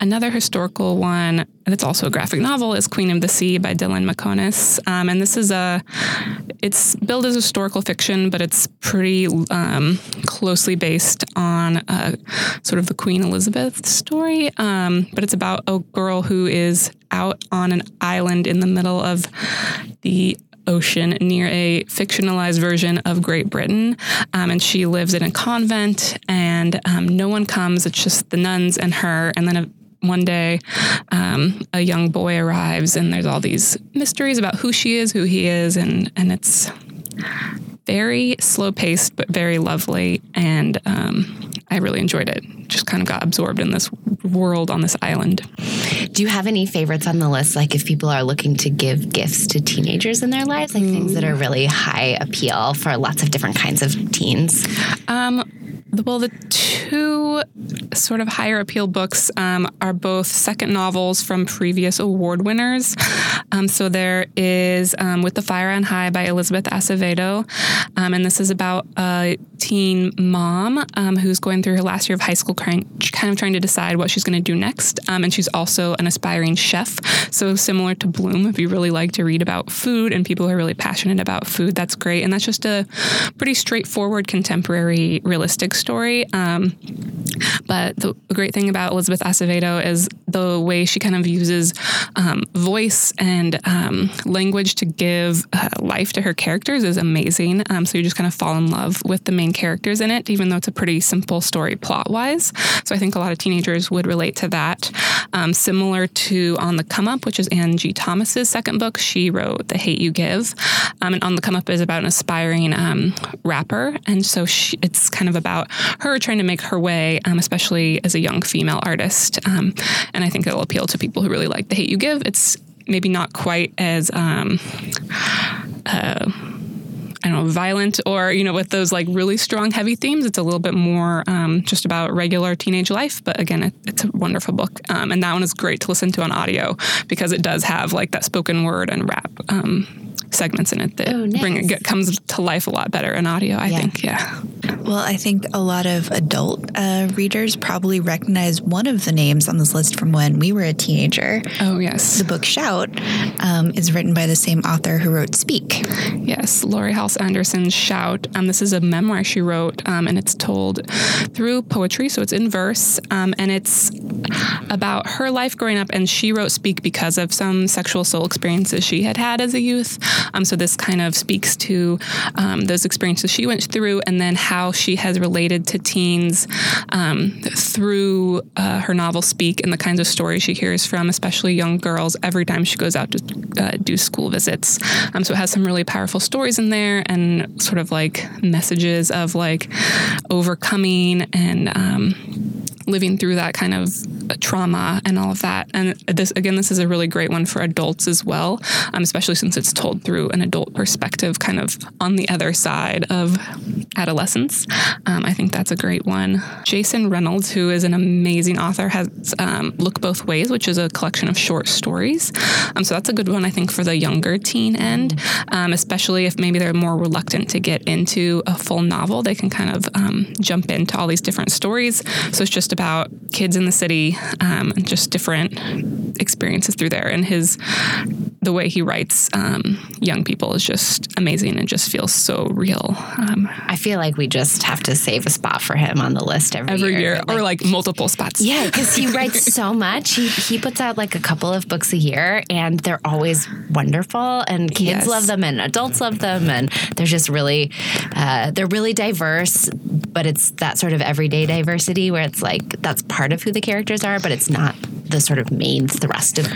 [0.00, 4.08] another historical one that's also a graphic novel is Queen of the Sea by Dylan
[4.08, 4.78] Meconis.
[4.86, 5.82] Um, and this is a,
[6.62, 12.16] it's billed as historical fiction, but it's pretty um, closely based on uh,
[12.62, 14.50] sort of the Queen Elizabeth story.
[14.58, 19.00] Um, but it's about a girl who is out on an island in the middle
[19.00, 19.26] of
[20.02, 20.36] the
[20.66, 23.96] ocean near a fictionalized version of Great Britain.
[24.32, 27.86] Um, and she lives in a convent, and um, no one comes.
[27.86, 29.32] It's just the nuns and her.
[29.36, 30.60] And then a, one day,
[31.10, 35.24] um, a young boy arrives, and there's all these mysteries about who she is, who
[35.24, 36.70] he is, and and it's
[37.86, 40.22] very slow paced but very lovely.
[40.34, 42.42] And um, I really enjoyed it.
[42.68, 43.90] Just kind of got absorbed in this
[44.22, 45.42] world on this island.
[46.12, 47.56] Do you have any favorites on the list?
[47.56, 51.14] Like if people are looking to give gifts to teenagers in their lives, like things
[51.14, 54.66] that are really high appeal for lots of different kinds of teens?
[55.08, 57.42] Um, well, the two
[57.94, 62.96] sort of higher appeal books um, are both second novels from previous award winners.
[63.52, 67.48] Um, so there is um, With the Fire on High by Elizabeth Acevedo.
[67.96, 72.14] Um, and this is about a teen mom um, who's going through her last year
[72.14, 75.00] of high school, kind of trying to decide what she's going to do next.
[75.08, 76.98] Um, and she's also an aspiring chef.
[77.32, 80.52] So similar to Bloom, if you really like to read about food and people who
[80.52, 82.22] are really passionate about food, that's great.
[82.22, 82.86] And that's just a
[83.38, 85.83] pretty straightforward contemporary realistic story.
[86.32, 86.76] Um,
[87.66, 91.72] but the great thing about Elizabeth Acevedo is the way she kind of uses
[92.16, 97.62] um, voice and um, language to give uh, life to her characters is amazing.
[97.70, 100.28] Um, so you just kind of fall in love with the main characters in it,
[100.30, 102.52] even though it's a pretty simple story plot wise.
[102.84, 104.90] So I think a lot of teenagers would relate to that.
[105.32, 109.68] Um, similar to On the Come Up, which is Angie Thomas's second book, she wrote
[109.68, 110.54] The Hate You Give.
[111.00, 113.14] Um, and On the Come Up is about an aspiring um,
[113.44, 113.96] rapper.
[114.06, 115.68] And so she, it's kind of about
[116.00, 119.38] her trying to make her way, um, especially as a young female artist.
[119.46, 119.74] Um,
[120.12, 122.22] and I think it'll appeal to people who really like The Hate You Give.
[122.24, 122.56] It's
[122.86, 124.58] maybe not quite as um,
[125.86, 126.30] uh,
[127.24, 130.26] I don't know, violent or, you know, with those like really strong, heavy themes.
[130.26, 133.24] It's a little bit more um, just about regular teenage life.
[133.24, 134.78] But again, it, it's a wonderful book.
[134.90, 136.76] Um, and that one is great to listen to on audio
[137.08, 139.86] because it does have like that spoken word and rap um,
[140.30, 141.40] segments in it that Oh, nice.
[141.40, 143.78] bring it get, comes to life a lot better in audio, I Yeah.
[143.78, 144.02] think.
[144.04, 144.40] Yeah.
[144.82, 149.48] Well, I think a lot of adult uh, readers probably recognize one of the names
[149.48, 151.40] on this list from when we were a teenager.
[151.60, 152.18] Oh, yes.
[152.18, 152.90] The book Shout
[153.40, 155.84] um, is written by the same author who wrote Speak.
[156.16, 158.26] Yes, Laurie Anderson's Shout.
[158.34, 160.88] Um, this is a memoir she wrote, um, and it's told
[161.34, 163.90] through poetry, so it's in verse, um, and it's
[164.70, 165.88] about her life growing up.
[165.92, 169.60] And she wrote Speak because of some sexual soul experiences she had had as a
[169.60, 169.98] youth.
[170.34, 171.98] Um, so this kind of speaks to
[172.36, 176.46] um, those experiences she went through, and then how she has related to teens
[176.90, 181.54] um, through uh, her novel Speak and the kinds of stories she hears from, especially
[181.54, 184.78] young girls, every time she goes out to uh, do school visits.
[185.24, 189.34] So it has some really powerful stories in there and sort of like messages of
[189.34, 189.68] like
[190.30, 193.90] overcoming and um, living through that kind of
[194.40, 195.70] trauma and all of that.
[195.74, 198.60] And this again, this is a really great one for adults as well,
[198.92, 203.04] um, especially since it's told through an adult perspective, kind of on the other side
[203.10, 203.36] of
[203.96, 204.66] adolescence.
[205.06, 206.42] Um, I think that's a great one.
[206.64, 210.88] Jason Reynolds, who is an amazing author, has um, Look Both Ways, which is a
[210.88, 212.32] collection of short stories.
[212.76, 216.26] Um, so that's a good one, I think, for the younger teen end, um, especially
[216.26, 219.22] if maybe they're more reluctant to get into a full novel.
[219.22, 222.02] They can kind of um, jump into all these different stories.
[222.36, 225.54] So it's just about kids in the city um, and just different
[226.20, 227.08] experiences through there.
[227.08, 227.56] And his
[228.42, 232.94] the way he writes um, young people is just amazing and just feels so real.
[233.16, 236.22] Um, I feel like we just have to save a spot for him on the
[236.22, 238.42] list every, every year, Like, or like multiple spots.
[238.42, 240.14] Yeah, because he writes so much.
[240.16, 244.44] He he puts out like a couple of books a year, and they're always wonderful.
[244.46, 245.06] And kids Yes.
[245.06, 247.70] love them, and adults love them, and they're just really,
[248.14, 249.70] uh, they're really diverse.
[249.72, 253.60] But it's that sort of everyday diversity where it's like that's part of who the
[253.60, 254.74] characters are, but it's not
[255.08, 256.46] the sort of main thrust of,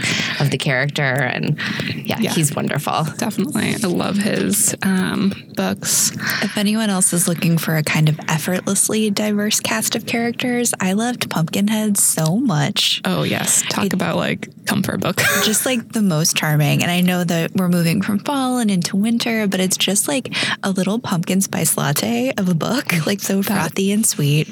[0.41, 1.03] of the character.
[1.03, 1.59] And
[1.95, 2.31] yeah, Yeah.
[2.33, 3.05] he's wonderful.
[3.19, 3.75] Definitely.
[3.83, 6.13] I love his um, books.
[6.43, 10.95] If anyone else is looking for a kind of effortlessly diverse cast of characters, I
[10.95, 13.01] loved Pumpkinhead so much.
[13.05, 13.63] Oh, yes.
[13.69, 15.17] Talk about like comfort book.
[15.45, 16.83] Just like the most charming.
[16.83, 20.35] And I know that we're moving from fall and into winter, but it's just like
[20.63, 24.49] a little pumpkin spice latte of a book, like so frothy and sweet.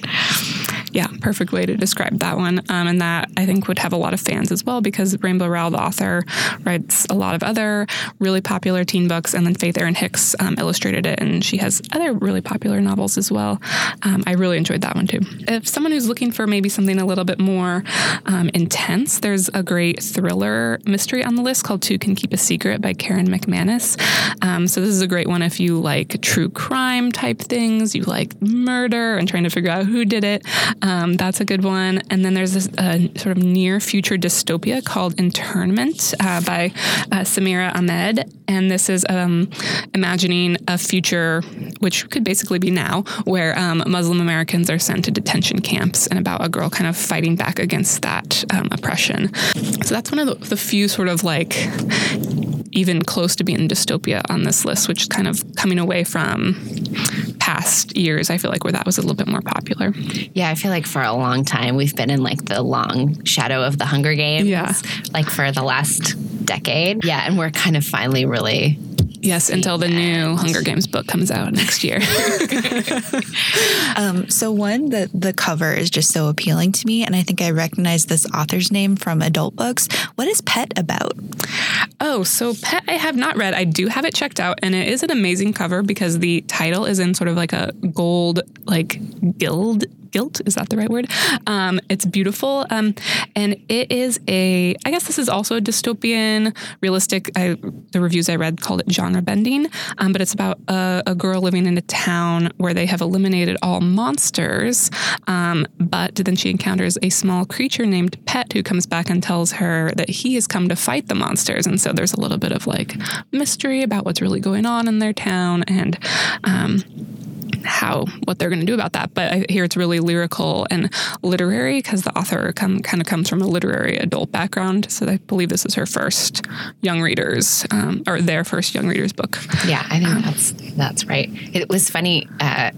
[0.97, 2.61] Yeah, perfect way to describe that one.
[2.71, 5.47] Um, and that I think would have a lot of fans as well because Rainbow
[5.47, 6.25] Rowell, the author,
[6.65, 7.87] writes a lot of other
[8.19, 9.35] really popular teen books.
[9.35, 13.19] And then Faith Erin Hicks um, illustrated it, and she has other really popular novels
[13.19, 13.61] as well.
[14.05, 15.21] Um, I really enjoyed that one too.
[15.47, 17.85] If someone who's looking for maybe something a little bit more
[18.25, 22.39] um, intense, there's a great thriller mystery on the list called Two Can Keep a
[22.39, 24.01] Secret by Karen McManus.
[24.43, 28.05] Um, so this is a great one if you like true crime type things, you
[28.05, 30.47] like murder and trying to figure out who did it.
[30.87, 32.01] Um, that's a good one.
[32.11, 36.73] And then there's this uh, sort of near future dystopia called Internment uh, by
[37.11, 38.33] uh, Samira Ahmed.
[38.47, 39.51] And this is um,
[39.95, 41.43] imagining a future,
[41.81, 46.21] which could basically be now, where um, Muslim Americans are sent to detention camps and
[46.21, 49.35] about a girl kind of fighting back against that um, oppression.
[49.83, 51.51] So that's one of the, the few sort of like
[52.73, 56.55] even close to being dystopia on this list, which is kind of coming away from
[57.39, 58.31] past years.
[58.31, 59.93] I feel like where that was a little bit more popular.
[60.35, 63.63] Yeah, I feel like for a long time we've been in like the long shadow
[63.63, 64.49] of the Hunger Games.
[64.49, 64.75] Yeah.
[65.13, 67.05] Like for the last decade.
[67.05, 68.79] Yeah, and we're kind of finally really
[69.21, 72.01] Yes, until the new Hunger Games book comes out next year.
[73.97, 77.41] Um, so one, the the cover is just so appealing to me, and I think
[77.41, 79.89] I recognize this author's name from adult books.
[80.17, 81.13] What is Pet about?
[81.99, 83.55] Oh, so Pet I have not read.
[83.55, 86.85] I do have it checked out, and it is an amazing cover because the title
[86.85, 89.01] is in sort of like a gold like
[89.39, 91.11] guild guilt is that the right word?
[91.47, 92.67] Um, it's beautiful.
[92.71, 92.95] Um,
[93.35, 97.57] and it is a i guess this is also a dystopian realistic I,
[97.93, 99.69] the reviews i read called it genre bending.
[99.99, 103.57] Um, but it's about a, a, girl living in a town where they have eliminated
[103.63, 104.91] all monsters
[105.27, 109.53] um, but then she encounters a small creature named pet who comes back and tells
[109.53, 111.67] her that he has come to fight the monsters.
[111.67, 112.95] And so there's a little bit of like
[113.33, 115.65] mystery about what's really going on in their town.
[115.65, 115.99] And
[116.45, 116.85] um,
[117.65, 119.15] how what they're going to do about that.
[119.15, 120.93] But I hear it's really lyrical and
[121.23, 124.91] literary because the author come, kind of comes from a literary adult background.
[124.91, 126.47] So I believe this is her first
[126.81, 129.39] young readers um, or their first young readers book.
[129.67, 131.31] Yeah, I think um, that's that's right.
[131.55, 132.29] It was funny.
[132.41, 132.71] Uh,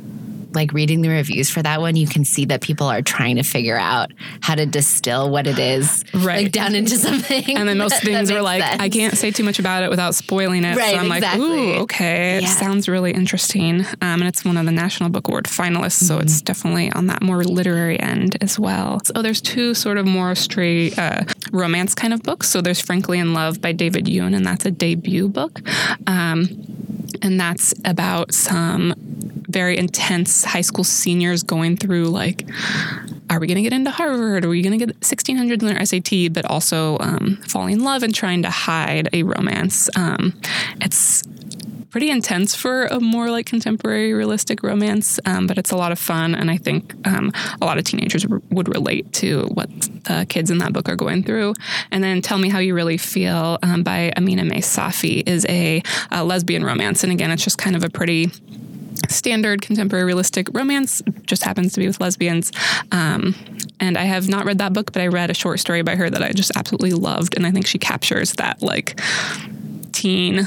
[0.52, 3.42] like reading the reviews for that one, you can see that people are trying to
[3.42, 7.56] figure out how to distill what it is, right, like down into something.
[7.56, 8.80] And then most that, things are like, sense.
[8.80, 10.76] I can't say too much about it without spoiling it.
[10.76, 11.48] Right, so I'm exactly.
[11.48, 12.46] like, ooh, okay, yeah.
[12.46, 13.80] it sounds really interesting.
[14.00, 16.22] Um, and it's one of the National Book Award finalists, so mm-hmm.
[16.22, 19.00] it's definitely on that more literary end as well.
[19.04, 22.48] So there's two sort of more straight uh, romance kind of books.
[22.48, 25.60] So there's Frankly in Love by David Yoon, and that's a debut book.
[26.06, 26.64] Um,
[27.22, 28.94] and that's about some
[29.48, 32.46] very intense high school seniors going through like
[33.30, 34.44] are we going to get into Harvard?
[34.44, 36.32] Are we going to get 1600 in their SAT?
[36.32, 39.90] But also um, falling in love and trying to hide a romance.
[39.96, 40.40] Um,
[40.80, 41.22] it's
[41.90, 45.98] pretty intense for a more like contemporary realistic romance, um, but it's a lot of
[45.98, 46.34] fun.
[46.34, 49.68] And I think um, a lot of teenagers r- would relate to what
[50.04, 51.54] the kids in that book are going through.
[51.90, 55.82] And then Tell Me How You Really Feel um, by Aminah Mae Safi is a,
[56.10, 57.02] a lesbian romance.
[57.02, 58.30] And again, it's just kind of a pretty
[59.08, 62.52] standard contemporary realistic romance just happens to be with lesbians.
[62.92, 63.34] Um,
[63.80, 66.10] and i have not read that book but i read a short story by her
[66.10, 67.36] that i just absolutely loved.
[67.36, 69.00] And i think she captures that like
[69.92, 70.46] teen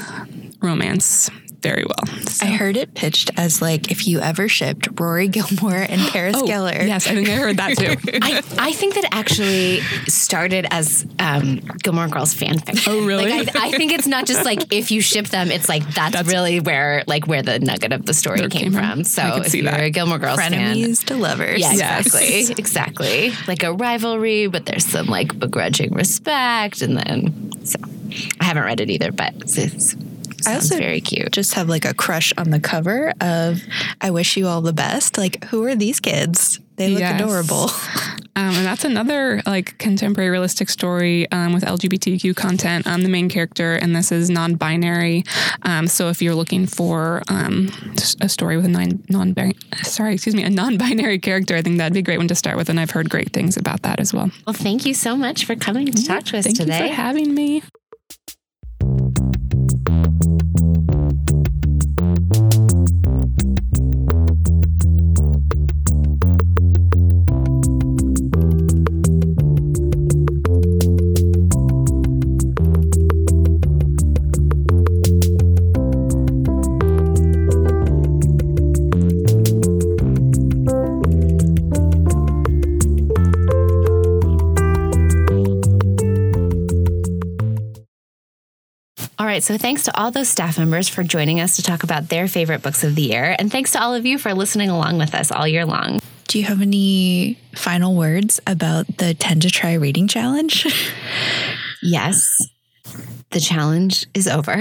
[0.62, 1.30] romance
[1.62, 2.06] very well.
[2.28, 2.46] So.
[2.46, 6.46] I heard it pitched as like if you ever shipped Rory Gilmore and Paris oh,
[6.46, 6.86] Geller.
[6.86, 7.96] Yes, I think I heard that too.
[8.22, 12.88] I, I think that actually started as um, Gilmore Girls fanfic.
[12.88, 13.30] Oh, really?
[13.30, 16.14] Like, I, I, think it's not just like if you ship them, it's like that's,
[16.14, 19.04] that's really where like where the nugget of the story came, came, from.
[19.04, 19.82] So if you're that.
[19.82, 21.60] a Gilmore Girls Frenemies fan, to lovers.
[21.60, 22.50] Yeah, exactly, yes.
[22.50, 23.34] exactly.
[23.48, 27.80] Like a rivalry, but there's some like begrudging respect, and then so
[28.40, 29.96] I haven't read it either, but it's, it's
[30.48, 31.32] I also very cute.
[31.32, 33.62] Just have like a crush on the cover of
[34.00, 36.60] "I Wish You All the Best." Like, who are these kids?
[36.78, 37.22] They look yes.
[37.22, 37.70] adorable.
[38.34, 42.88] Um, and that's another like contemporary realistic story um, with LGBTQ content.
[42.88, 45.26] Um, the main character, and this is non-binary.
[45.64, 47.70] Um, so if you're looking for um,
[48.22, 49.36] a story with a non non
[49.84, 52.56] sorry, excuse me, a non-binary character, I think that'd be a great one to start
[52.56, 52.70] with.
[52.70, 54.32] And I've heard great things about that as well.
[54.48, 56.72] Well, thank you so much for coming to talk to us thank today.
[56.72, 57.64] Thank you for having me
[60.24, 60.51] thank you
[89.32, 89.44] right.
[89.44, 92.62] So thanks to all those staff members for joining us to talk about their favorite
[92.62, 93.34] books of the year.
[93.40, 96.00] And thanks to all of you for listening along with us all year long.
[96.28, 100.68] Do you have any final words about the 10 to try reading challenge?
[101.82, 102.38] yes.
[103.30, 104.56] The challenge is over.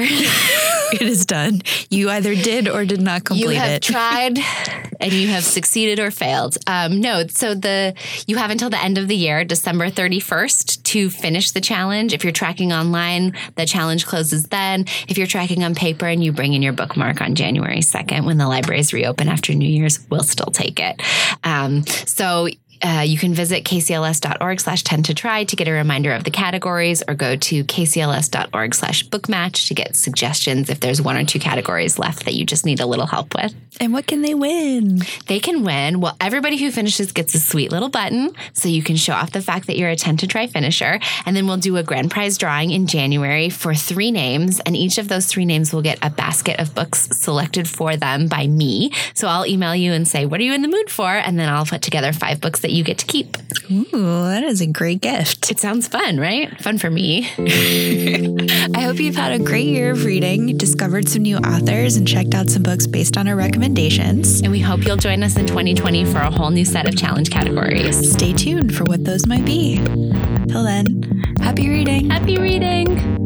[0.93, 1.63] it is done.
[1.91, 3.53] You either did or did not complete it.
[3.53, 3.83] You have it.
[3.83, 4.39] tried
[5.01, 6.59] and you have succeeded or failed.
[6.67, 7.95] Um, no, so the
[8.27, 12.13] you have until the end of the year, December 31st, to finish the challenge.
[12.13, 14.87] If you're tracking online, the challenge closes then.
[15.07, 18.39] If you're tracking on paper and you bring in your bookmark on January 2nd, when
[18.39, 21.01] the libraries reopen after New Year's, we'll still take it.
[21.45, 22.49] Um, so
[22.83, 26.31] uh, you can visit kcls.org slash 10 to try to get a reminder of the
[26.31, 31.39] categories or go to kcls.org slash bookmatch to get suggestions if there's one or two
[31.39, 33.55] categories left that you just need a little help with.
[33.81, 35.01] And what can they win?
[35.27, 36.01] They can win.
[36.01, 39.43] Well, everybody who finishes gets a sweet little button so you can show off the
[39.43, 40.99] fact that you're a 10 to try finisher.
[41.27, 44.61] And then we'll do a grand prize drawing in January for three names.
[44.61, 48.27] And each of those three names will get a basket of books selected for them
[48.27, 48.93] by me.
[49.15, 51.09] So I'll email you and say, What are you in the mood for?
[51.09, 53.37] And then I'll put together five books that that you get to keep.
[53.71, 55.51] Ooh, that is a great gift.
[55.51, 56.61] It sounds fun, right?
[56.61, 57.29] Fun for me.
[57.39, 62.35] I hope you've had a great year of reading, discovered some new authors, and checked
[62.35, 64.41] out some books based on our recommendations.
[64.41, 67.31] And we hope you'll join us in 2020 for a whole new set of challenge
[67.31, 68.13] categories.
[68.13, 69.77] Stay tuned for what those might be.
[70.49, 71.03] Till then,
[71.41, 72.11] happy reading.
[72.11, 73.20] Happy reading.